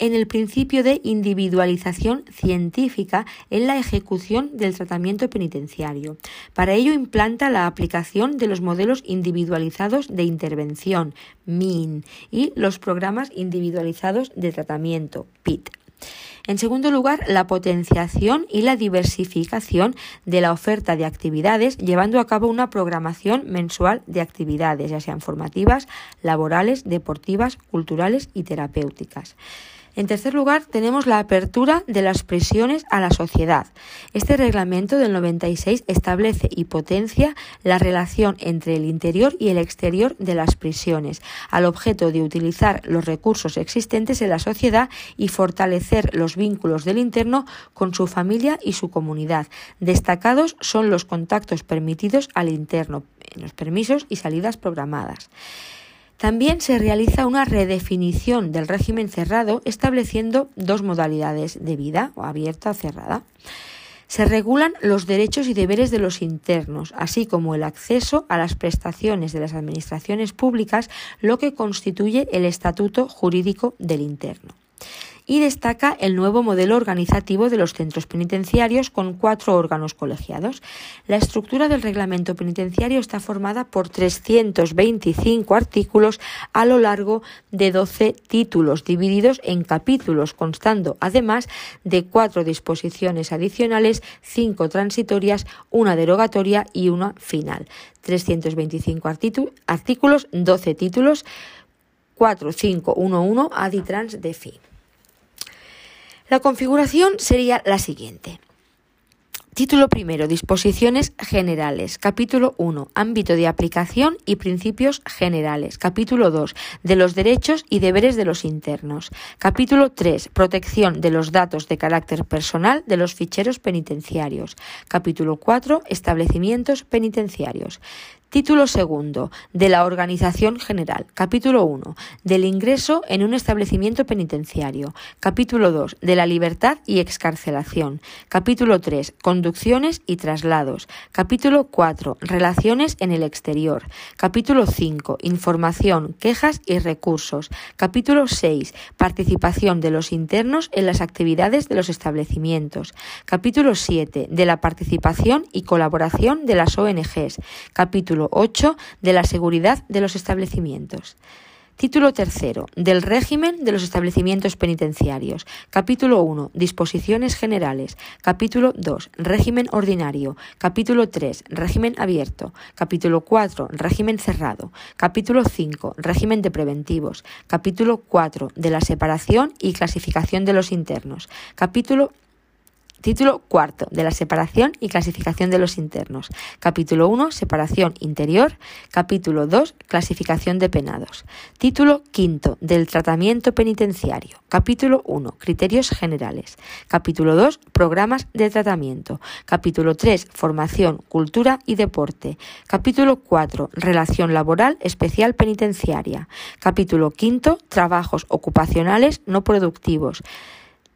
[0.00, 6.16] en el principio de individualización científica en la ejecución del tratamiento penitenciario.
[6.54, 13.30] Para ello implanta la aplicación de los modelos individualizados de intervención, MIN, y los programas
[13.34, 15.70] individualizados de tratamiento, PIT.
[16.46, 19.94] En segundo lugar, la potenciación y la diversificación
[20.24, 25.20] de la oferta de actividades, llevando a cabo una programación mensual de actividades, ya sean
[25.20, 25.86] formativas,
[26.22, 29.36] laborales, deportivas, culturales y terapéuticas.
[30.00, 33.66] En tercer lugar, tenemos la apertura de las prisiones a la sociedad.
[34.14, 40.16] Este reglamento del 96 establece y potencia la relación entre el interior y el exterior
[40.16, 41.20] de las prisiones,
[41.50, 44.88] al objeto de utilizar los recursos existentes en la sociedad
[45.18, 47.44] y fortalecer los vínculos del interno
[47.74, 49.48] con su familia y su comunidad.
[49.80, 53.02] Destacados son los contactos permitidos al interno,
[53.34, 55.28] los permisos y salidas programadas.
[56.20, 62.72] También se realiza una redefinición del régimen cerrado estableciendo dos modalidades de vida, o abierta
[62.72, 63.22] o cerrada.
[64.06, 68.54] Se regulan los derechos y deberes de los internos, así como el acceso a las
[68.54, 70.90] prestaciones de las administraciones públicas,
[71.22, 74.52] lo que constituye el estatuto jurídico del interno
[75.30, 80.60] y destaca el nuevo modelo organizativo de los centros penitenciarios con cuatro órganos colegiados.
[81.06, 86.18] La estructura del reglamento penitenciario está formada por 325 artículos
[86.52, 87.22] a lo largo
[87.52, 91.48] de 12 títulos divididos en capítulos, constando además
[91.84, 97.68] de cuatro disposiciones adicionales, cinco transitorias, una derogatoria y una final.
[98.00, 99.08] 325
[99.68, 101.24] artículos, 12 títulos,
[102.16, 104.60] 4, 5, 1, 1, aditrans de fi.
[106.30, 108.38] La configuración sería la siguiente.
[109.52, 111.98] Título primero, disposiciones generales.
[111.98, 115.76] Capítulo 1, ámbito de aplicación y principios generales.
[115.76, 116.54] Capítulo 2,
[116.84, 119.10] de los derechos y deberes de los internos.
[119.38, 124.56] Capítulo 3, protección de los datos de carácter personal de los ficheros penitenciarios.
[124.86, 127.80] Capítulo 4, establecimientos penitenciarios.
[128.30, 131.04] Título segundo de la Organización General.
[131.14, 134.94] Capítulo 1 del ingreso en un establecimiento penitenciario.
[135.18, 138.00] Capítulo 2 de la libertad y excarcelación.
[138.28, 140.86] Capítulo 3 conducciones y traslados.
[141.10, 143.82] Capítulo 4 relaciones en el exterior.
[144.16, 147.50] Capítulo 5 información, quejas y recursos.
[147.74, 152.94] Capítulo 6 participación de los internos en las actividades de los establecimientos.
[153.24, 157.40] Capítulo 7 de la participación y colaboración de las ONGs.
[157.72, 161.16] Capítulo 8 de la seguridad de los establecimientos.
[161.80, 165.46] Título tercero del régimen de los establecimientos penitenciarios.
[165.70, 166.50] Capítulo 1.
[166.52, 167.96] Disposiciones generales.
[168.20, 169.08] Capítulo 2.
[169.16, 170.36] Régimen ordinario.
[170.58, 171.44] Capítulo 3.
[171.48, 172.52] Régimen abierto.
[172.74, 173.68] Capítulo 4.
[173.70, 174.72] Régimen cerrado.
[174.98, 175.94] Capítulo 5.
[175.96, 177.24] Régimen de preventivos.
[177.46, 178.48] Capítulo 4.
[178.54, 181.30] De la separación y clasificación de los internos.
[181.54, 182.12] Capítulo
[183.00, 186.28] Título cuarto de la separación y clasificación de los internos.
[186.58, 188.58] Capítulo 1, separación interior.
[188.90, 191.24] Capítulo 2, clasificación de penados.
[191.56, 194.42] Título quinto del tratamiento penitenciario.
[194.50, 196.58] Capítulo 1, criterios generales.
[196.88, 199.18] Capítulo 2, programas de tratamiento.
[199.46, 202.36] Capítulo 3, formación, cultura y deporte.
[202.66, 206.28] Capítulo 4, relación laboral especial penitenciaria.
[206.58, 210.22] Capítulo quinto, trabajos ocupacionales no productivos.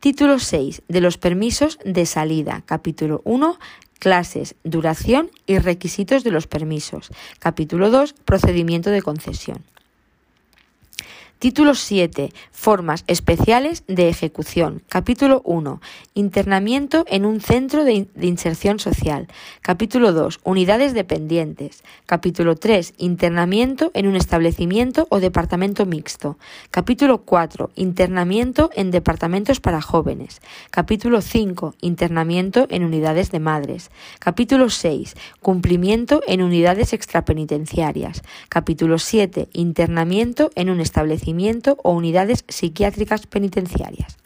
[0.04, 2.62] Título 6 de los permisos de salida.
[2.66, 3.58] Capítulo 1
[3.98, 7.10] clases, duración y requisitos de los permisos.
[7.38, 9.64] Capítulo 2 procedimiento de concesión.
[11.44, 12.32] Título 7.
[12.52, 14.80] Formas especiales de ejecución.
[14.88, 15.78] Capítulo 1.
[16.14, 19.28] Internamiento en un centro de, inserción social.
[19.60, 20.40] Capítulo 2.
[20.42, 21.84] Unidades dependientes.
[22.06, 22.94] Capítulo 3.
[22.96, 26.38] Internamiento en un establecimiento o departamento mixto.
[26.70, 27.72] Capítulo 4.
[27.74, 30.40] Internamiento en departamentos para jóvenes.
[30.70, 31.74] Capítulo 5.
[31.82, 33.90] Internamiento en unidades de madres.
[34.18, 35.14] Capítulo 6.
[35.42, 38.22] Cumplimiento en unidades extrapenitenciarias.
[38.48, 39.50] Capítulo 7.
[39.52, 41.33] Internamiento en un establecimiento
[41.82, 44.23] o unidades psiquiátricas penitenciarias.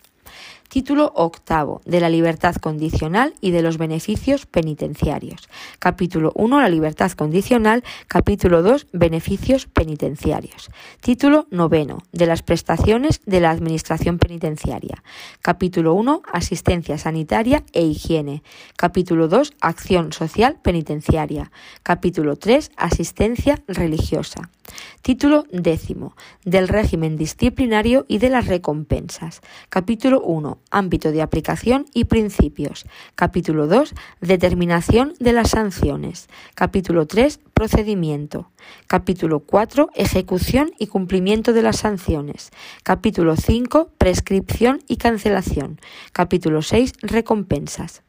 [0.68, 5.48] Título octavo de la libertad condicional y de los beneficios penitenciarios.
[5.78, 7.82] Capítulo 1 la libertad condicional.
[8.06, 10.70] Capítulo 2 beneficios penitenciarios.
[11.00, 15.02] Título noveno de las prestaciones de la administración penitenciaria.
[15.40, 18.42] Capítulo 1 asistencia sanitaria e higiene.
[18.76, 21.50] Capítulo 2 acción social penitenciaria.
[21.82, 24.50] Capítulo 3 asistencia religiosa.
[25.00, 26.14] Título décimo
[26.44, 29.40] del régimen disciplinario y de las recompensas.
[29.70, 30.57] Capítulo 1.
[30.70, 32.86] Ámbito de aplicación y principios.
[33.14, 33.94] Capítulo 2.
[34.20, 36.28] Determinación de las sanciones.
[36.54, 37.40] Capítulo 3.
[37.54, 38.50] Procedimiento.
[38.86, 39.90] Capítulo 4.
[39.94, 42.50] Ejecución y cumplimiento de las sanciones.
[42.82, 43.90] Capítulo 5.
[43.98, 45.80] Prescripción y cancelación.
[46.12, 46.94] Capítulo 6.
[47.02, 48.02] Recompensas.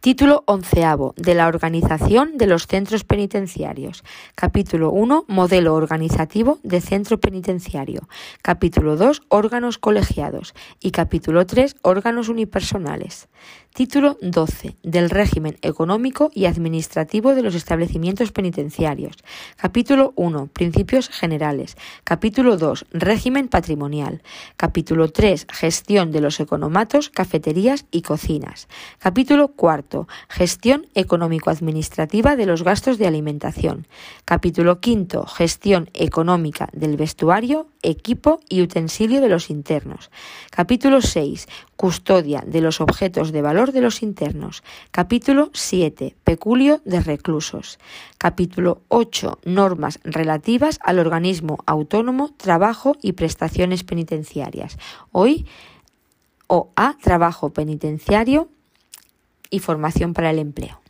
[0.00, 4.04] Título onceavo de la organización de los centros penitenciarios.
[4.36, 5.24] Capítulo 1.
[5.26, 8.08] Modelo organizativo de centro penitenciario.
[8.40, 9.22] Capítulo 2.
[9.28, 10.54] Órganos colegiados.
[10.80, 11.74] Y capítulo 3.
[11.82, 13.26] Órganos unipersonales.
[13.74, 14.76] Título 12.
[14.84, 19.16] Del régimen económico y administrativo de los establecimientos penitenciarios.
[19.56, 20.46] Capítulo 1.
[20.52, 21.76] Principios generales.
[22.04, 22.86] Capítulo 2.
[22.92, 24.22] Régimen patrimonial.
[24.56, 25.48] Capítulo 3.
[25.50, 28.68] Gestión de los economatos, cafeterías y cocinas.
[29.00, 29.87] Capítulo 4.
[30.28, 33.86] Gestión económico-administrativa de los gastos de alimentación.
[34.24, 35.26] Capítulo 5.
[35.26, 40.10] Gestión económica del vestuario, equipo y utensilio de los internos.
[40.50, 41.48] Capítulo 6.
[41.76, 44.62] Custodia de los objetos de valor de los internos.
[44.90, 46.16] Capítulo 7.
[46.24, 47.78] Peculio de reclusos.
[48.18, 49.38] Capítulo 8.
[49.44, 54.78] Normas relativas al organismo autónomo, trabajo y prestaciones penitenciarias.
[55.12, 55.46] Hoy
[56.48, 58.48] o a trabajo penitenciario
[59.50, 60.80] y formación para el empleo.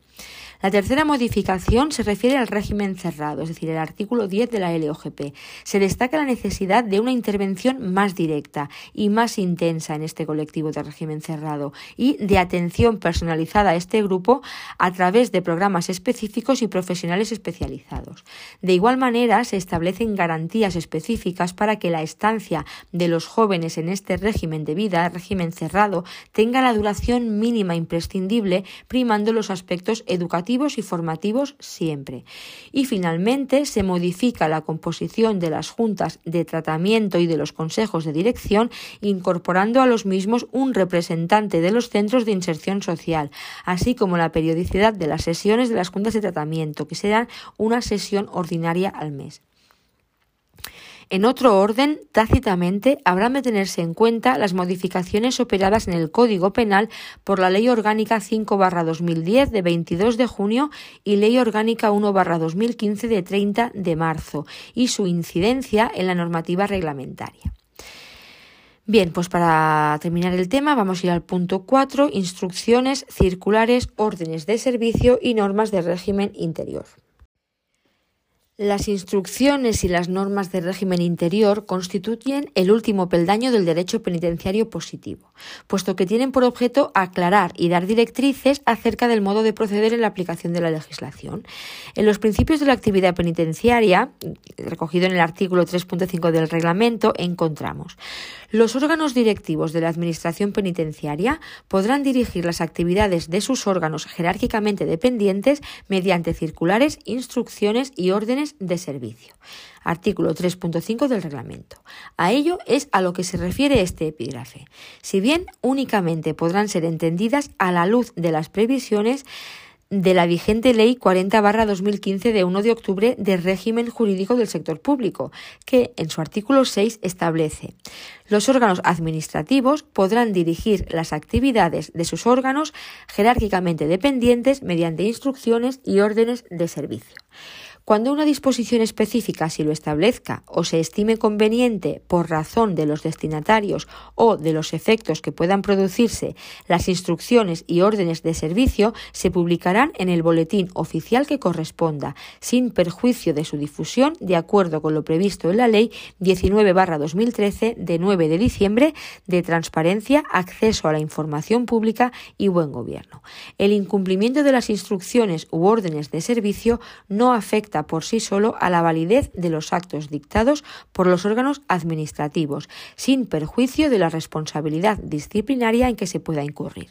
[0.65, 4.75] La tercera modificación se refiere al régimen cerrado, es decir, el artículo 10 de la
[4.75, 5.35] LOGP.
[5.63, 10.71] Se destaca la necesidad de una intervención más directa y más intensa en este colectivo
[10.71, 14.41] de régimen cerrado y de atención personalizada a este grupo
[14.79, 18.25] a través de programas específicos y profesionales especializados.
[18.63, 23.87] De igual manera, se establecen garantías específicas para que la estancia de los jóvenes en
[23.87, 30.54] este régimen de vida, régimen cerrado, tenga la duración mínima imprescindible, primando los aspectos educativos
[30.77, 32.23] y formativos siempre.
[32.71, 38.05] Y finalmente se modifica la composición de las juntas de tratamiento y de los consejos
[38.05, 43.31] de dirección, incorporando a los mismos un representante de los centros de inserción social,
[43.65, 47.27] así como la periodicidad de las sesiones de las juntas de tratamiento, que serán
[47.57, 49.41] una sesión ordinaria al mes.
[51.15, 56.51] En otro orden, tácitamente, habrán de tenerse en cuenta las modificaciones operadas en el Código
[56.51, 56.89] Penal
[57.23, 60.71] por la Ley Orgánica 5-2010 de 22 de junio
[61.05, 67.53] y Ley Orgánica 1-2015 de 30 de marzo y su incidencia en la normativa reglamentaria.
[68.85, 74.45] Bien, pues para terminar el tema vamos a ir al punto 4, instrucciones, circulares, órdenes
[74.47, 76.83] de servicio y normas de régimen interior.
[78.57, 84.69] Las instrucciones y las normas de régimen interior constituyen el último peldaño del derecho penitenciario
[84.69, 85.33] positivo,
[85.67, 89.99] puesto que tienen por objeto aclarar y dar directrices acerca del modo de proceder en
[89.99, 91.45] la aplicación de la legislación.
[91.95, 94.11] En los principios de la actividad penitenciaria,
[94.55, 97.97] recogido en el artículo 3.5 del reglamento, encontramos
[98.55, 104.85] los órganos directivos de la Administración penitenciaria podrán dirigir las actividades de sus órganos jerárquicamente
[104.85, 109.33] dependientes mediante circulares, instrucciones y órdenes de servicio.
[109.83, 111.77] Artículo 3.5 del reglamento.
[112.17, 114.65] A ello es a lo que se refiere este epígrafe.
[115.01, 119.25] Si bien únicamente podrán ser entendidas a la luz de las previsiones
[119.89, 125.31] de la vigente Ley 40-2015 de 1 de octubre de régimen jurídico del sector público,
[125.65, 127.75] que en su artículo 6 establece
[128.27, 132.73] los órganos administrativos podrán dirigir las actividades de sus órganos
[133.07, 137.15] jerárquicamente dependientes mediante instrucciones y órdenes de servicio.
[137.85, 143.03] Cuando una disposición específica si lo establezca o se estime conveniente por razón de los
[143.03, 146.35] destinatarios o de los efectos que puedan producirse,
[146.67, 152.71] las instrucciones y órdenes de servicio se publicarán en el boletín oficial que corresponda, sin
[152.71, 158.29] perjuicio de su difusión, de acuerdo con lo previsto en la Ley 19-2013 de 9
[158.29, 158.95] de diciembre
[159.27, 163.21] de transparencia, acceso a la información pública y buen gobierno.
[163.59, 166.79] El incumplimiento de las instrucciones u órdenes de servicio
[167.09, 171.61] no afecta por sí solo a la validez de los actos dictados por los órganos
[171.67, 176.89] administrativos, sin perjuicio de la responsabilidad disciplinaria en que se pueda incurrir.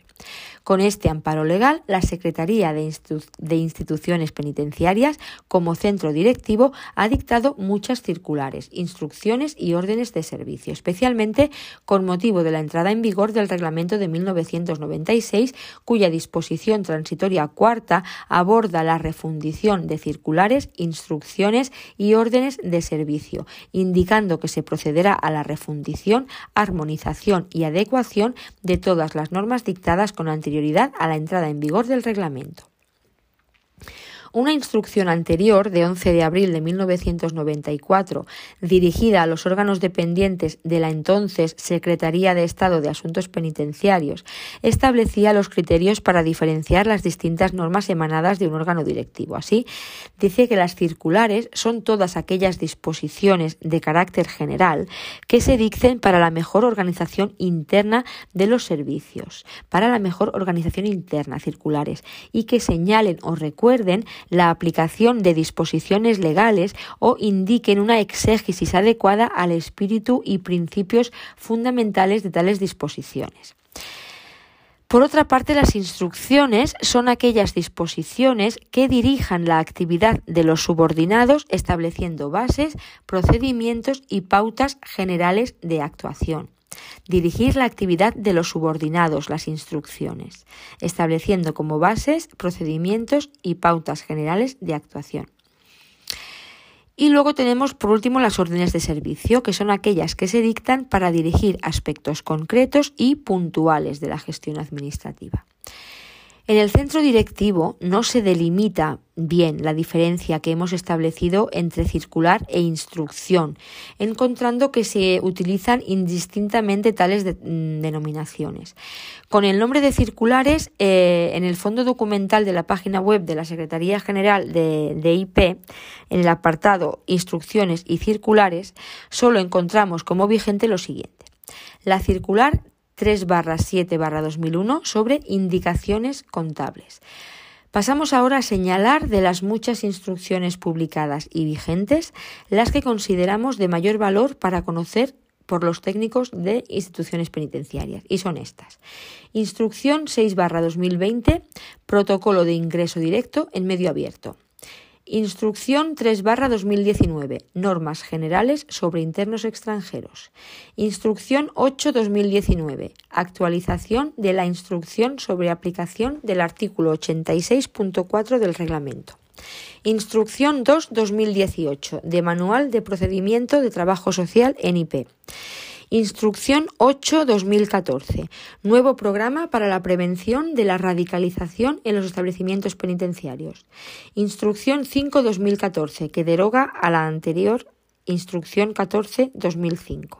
[0.64, 8.00] Con este amparo legal, la Secretaría de, Instituciones Penitenciarias, como centro directivo, ha dictado muchas
[8.00, 11.50] circulares, instrucciones y órdenes de servicio, especialmente
[11.84, 15.54] con motivo de la entrada en vigor del Reglamento de 1996,
[15.84, 24.40] cuya disposición transitoria cuarta aborda la refundición de circulares instrucciones y órdenes de servicio, indicando
[24.40, 30.28] que se procederá a la refundición, armonización y adecuación de todas las normas dictadas con
[30.28, 30.53] anterioridad
[30.98, 32.64] a la entrada en vigor del reglamento.
[34.34, 38.26] Una instrucción anterior, de 11 de abril de 1994,
[38.60, 44.24] dirigida a los órganos dependientes de la entonces Secretaría de Estado de Asuntos Penitenciarios,
[44.62, 49.36] establecía los criterios para diferenciar las distintas normas emanadas de un órgano directivo.
[49.36, 49.66] Así,
[50.18, 54.88] dice que las circulares son todas aquellas disposiciones de carácter general
[55.28, 60.88] que se dicten para la mejor organización interna de los servicios, para la mejor organización
[60.88, 68.00] interna circulares y que señalen o recuerden la aplicación de disposiciones legales o indiquen una
[68.00, 73.54] exégesis adecuada al espíritu y principios fundamentales de tales disposiciones.
[74.88, 81.46] Por otra parte, las instrucciones son aquellas disposiciones que dirijan la actividad de los subordinados
[81.48, 86.53] estableciendo bases, procedimientos y pautas generales de actuación.
[87.08, 90.46] Dirigir la actividad de los subordinados, las instrucciones,
[90.80, 95.26] estableciendo como bases, procedimientos y pautas generales de actuación.
[96.96, 100.84] Y luego tenemos, por último, las órdenes de servicio, que son aquellas que se dictan
[100.84, 105.44] para dirigir aspectos concretos y puntuales de la gestión administrativa.
[106.46, 112.44] En el centro directivo no se delimita bien la diferencia que hemos establecido entre circular
[112.48, 113.56] e instrucción,
[113.98, 118.76] encontrando que se utilizan indistintamente tales mm, denominaciones.
[119.30, 123.36] Con el nombre de circulares, eh, en el fondo documental de la página web de
[123.36, 128.74] la Secretaría General de, de IP, en el apartado Instrucciones y Circulares,
[129.08, 131.24] solo encontramos como vigente lo siguiente.
[131.84, 132.60] La circular
[132.94, 133.26] 3
[133.58, 137.00] 7 2001 sobre indicaciones contables.
[137.70, 142.14] Pasamos ahora a señalar de las muchas instrucciones publicadas y vigentes
[142.48, 145.16] las que consideramos de mayor valor para conocer
[145.46, 148.78] por los técnicos de instituciones penitenciarias y son estas.
[149.32, 151.42] Instrucción 6 2020,
[151.86, 154.36] protocolo de ingreso directo en medio abierto.
[155.06, 157.44] Instrucción 3-2019.
[157.52, 160.32] Normas generales sobre internos extranjeros.
[160.76, 162.92] Instrucción 8-2019.
[163.10, 169.18] Actualización de la instrucción sobre aplicación del artículo 86.4 del reglamento.
[169.82, 175.06] Instrucción 2-2018 de Manual de Procedimiento de Trabajo Social en IP.
[175.90, 178.28] Instrucción 8-2014.
[178.62, 183.66] Nuevo programa para la prevención de la radicalización en los establecimientos penitenciarios.
[184.14, 187.66] Instrucción 5-2014, que deroga a la anterior
[188.06, 190.18] Instrucción 14-2005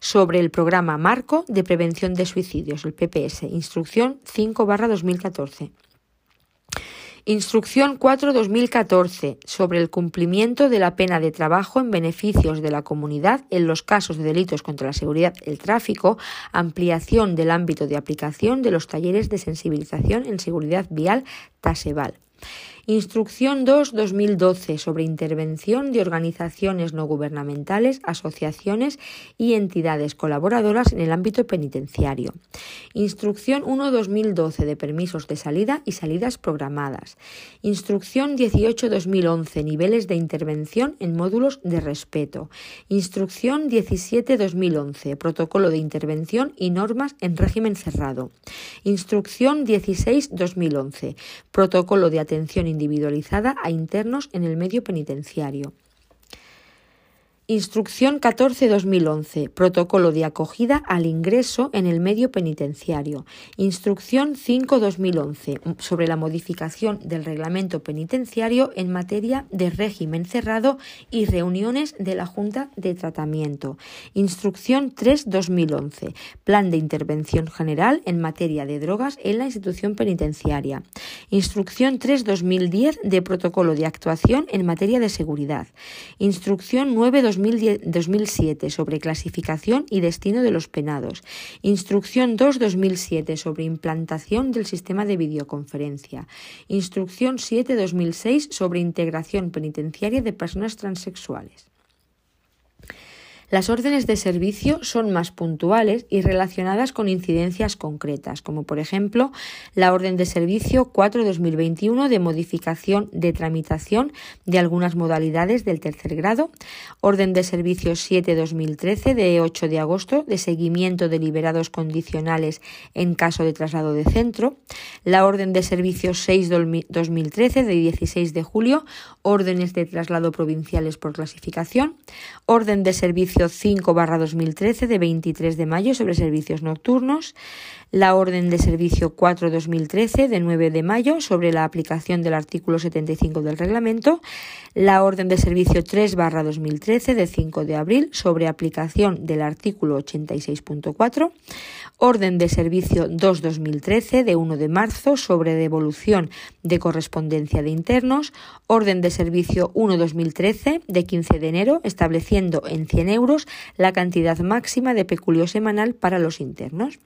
[0.00, 5.70] sobre el programa Marco de Prevención de Suicidios, el PPS, Instrucción 5-2014.
[7.24, 13.44] Instrucción 4-2014 sobre el cumplimiento de la pena de trabajo en beneficios de la comunidad
[13.50, 16.18] en los casos de delitos contra la seguridad el tráfico,
[16.50, 21.22] ampliación del ámbito de aplicación de los talleres de sensibilización en seguridad vial
[21.60, 22.18] TASEVAL.
[22.86, 28.98] Instrucción 2-2012 sobre intervención de organizaciones no gubernamentales, asociaciones
[29.38, 32.34] y entidades colaboradoras en el ámbito penitenciario.
[32.92, 37.18] Instrucción 1-2012 de permisos de salida y salidas programadas.
[37.62, 42.50] Instrucción 18-2011 niveles de intervención en módulos de respeto.
[42.88, 48.32] Instrucción 17-2011 protocolo de intervención y normas en régimen cerrado.
[48.82, 51.14] Instrucción 16-2011
[51.52, 55.72] protocolo de atención individualizada a internos en el medio penitenciario.
[57.52, 59.50] Instrucción 14-2011.
[59.50, 63.26] Protocolo de acogida al ingreso en el medio penitenciario.
[63.58, 65.76] Instrucción 5-2011.
[65.78, 70.78] Sobre la modificación del reglamento penitenciario en materia de régimen cerrado
[71.10, 73.76] y reuniones de la Junta de Tratamiento.
[74.14, 76.14] Instrucción 3-2011.
[76.44, 80.84] Plan de intervención general en materia de drogas en la institución penitenciaria.
[81.28, 85.66] Instrucción 3-2010 de protocolo de actuación en materia de seguridad.
[86.16, 91.22] Instrucción 9 2007 sobre clasificación y destino de los penados.
[91.62, 96.28] Instrucción 2-2007 sobre implantación del sistema de videoconferencia.
[96.68, 101.71] Instrucción 7-2006 sobre integración penitenciaria de personas transexuales.
[103.52, 109.30] Las órdenes de servicio son más puntuales y relacionadas con incidencias concretas, como por ejemplo
[109.74, 114.14] la orden de servicio 4-2021 de modificación de tramitación
[114.46, 116.50] de algunas modalidades del tercer grado,
[117.02, 122.62] orden de servicio 7-2013 de 8 de agosto de seguimiento de liberados condicionales
[122.94, 124.56] en caso de traslado de centro,
[125.04, 128.86] la orden de servicio 6-2013 de 16 de julio,
[129.20, 131.98] órdenes de traslado provinciales por clasificación,
[132.46, 137.34] orden de servicio servicio 5-2013 de 23 de mayo sobre servicios nocturnos,
[137.90, 143.42] la orden de servicio 4-2013 de 9 de mayo sobre la aplicación del artículo 75
[143.42, 144.20] del reglamento,
[144.74, 151.32] la orden de servicio 3-2013 de 5 de abril sobre aplicación del artículo 86.4,
[151.98, 156.30] orden de servicio 2-2013 de 1 de marzo sobre devolución
[156.62, 158.32] de correspondencia de internos,
[158.66, 164.94] orden de servicio 1-2013 de 15 de enero estableciendo en 100 euros la cantidad máxima
[164.94, 166.98] de peculio semanal para los internos.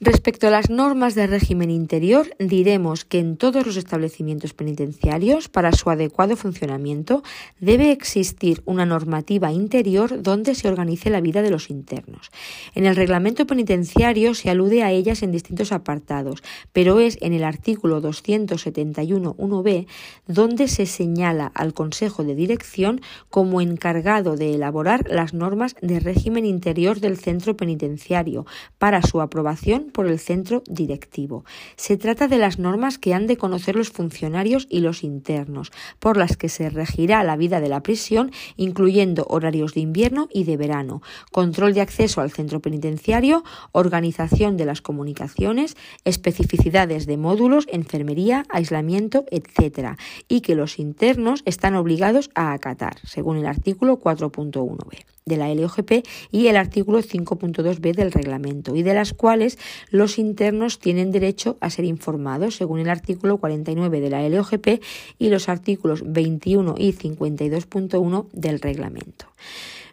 [0.00, 5.72] Respecto a las normas de régimen interior, diremos que en todos los establecimientos penitenciarios, para
[5.72, 7.24] su adecuado funcionamiento,
[7.58, 12.30] debe existir una normativa interior donde se organice la vida de los internos.
[12.76, 17.42] En el reglamento penitenciario se alude a ellas en distintos apartados, pero es en el
[17.42, 19.88] artículo 271.1b
[20.28, 26.46] donde se señala al Consejo de Dirección como encargado de elaborar las normas de régimen
[26.46, 28.46] interior del centro penitenciario
[28.78, 31.44] para su aprobación por el centro directivo.
[31.76, 36.16] Se trata de las normas que han de conocer los funcionarios y los internos, por
[36.16, 40.56] las que se regirá la vida de la prisión, incluyendo horarios de invierno y de
[40.56, 48.44] verano, control de acceso al centro penitenciario, organización de las comunicaciones, especificidades de módulos, enfermería,
[48.48, 55.36] aislamiento, etc., y que los internos están obligados a acatar, según el artículo 4.1b de
[55.36, 59.58] la LOGP y el artículo 5.2b del reglamento, y de las cuales
[59.90, 64.82] los internos tienen derecho a ser informados según el artículo 49 de la LOGP
[65.18, 69.26] y los artículos 21 y 52.1 del reglamento.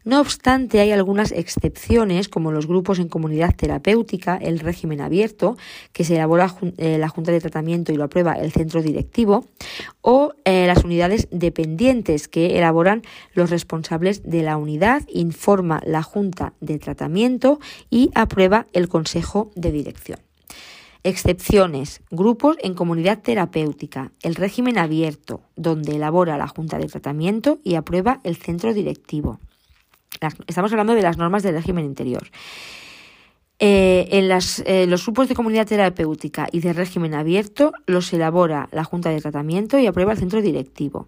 [0.05, 5.57] No obstante, hay algunas excepciones, como los grupos en comunidad terapéutica, el régimen abierto,
[5.93, 9.47] que se elabora eh, la Junta de Tratamiento y lo aprueba el centro directivo,
[10.01, 13.01] o eh, las unidades dependientes que elaboran
[13.33, 19.71] los responsables de la unidad, informa la Junta de Tratamiento y aprueba el Consejo de
[19.71, 20.19] Dirección.
[21.03, 22.01] Excepciones.
[22.11, 24.11] Grupos en comunidad terapéutica.
[24.21, 29.39] El régimen abierto, donde elabora la Junta de Tratamiento y aprueba el centro directivo
[30.47, 32.29] estamos hablando de las normas del régimen interior.
[33.57, 34.29] Eh, en
[34.65, 39.21] eh, los grupos de comunidad terapéutica y de régimen abierto los elabora la Junta de
[39.21, 41.07] Tratamiento y aprueba el centro directivo.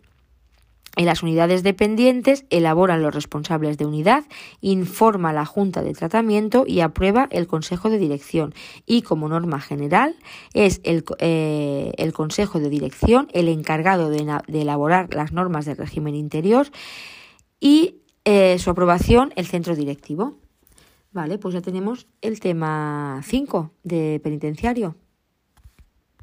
[0.96, 4.24] En las unidades dependientes elaboran los responsables de unidad,
[4.62, 8.56] informa la Junta de Tratamiento y aprueba el Consejo de Dirección.
[8.88, 10.16] Y como norma general
[10.54, 16.16] es el, eh, Consejo de Dirección el encargado de, de elaborar las normas del régimen
[16.16, 16.68] interior
[17.60, 17.98] y
[18.30, 20.36] eh, su aprobación el centro directivo.
[21.14, 24.98] Vale, pues ya tenemos el tema 5 de penitenciario.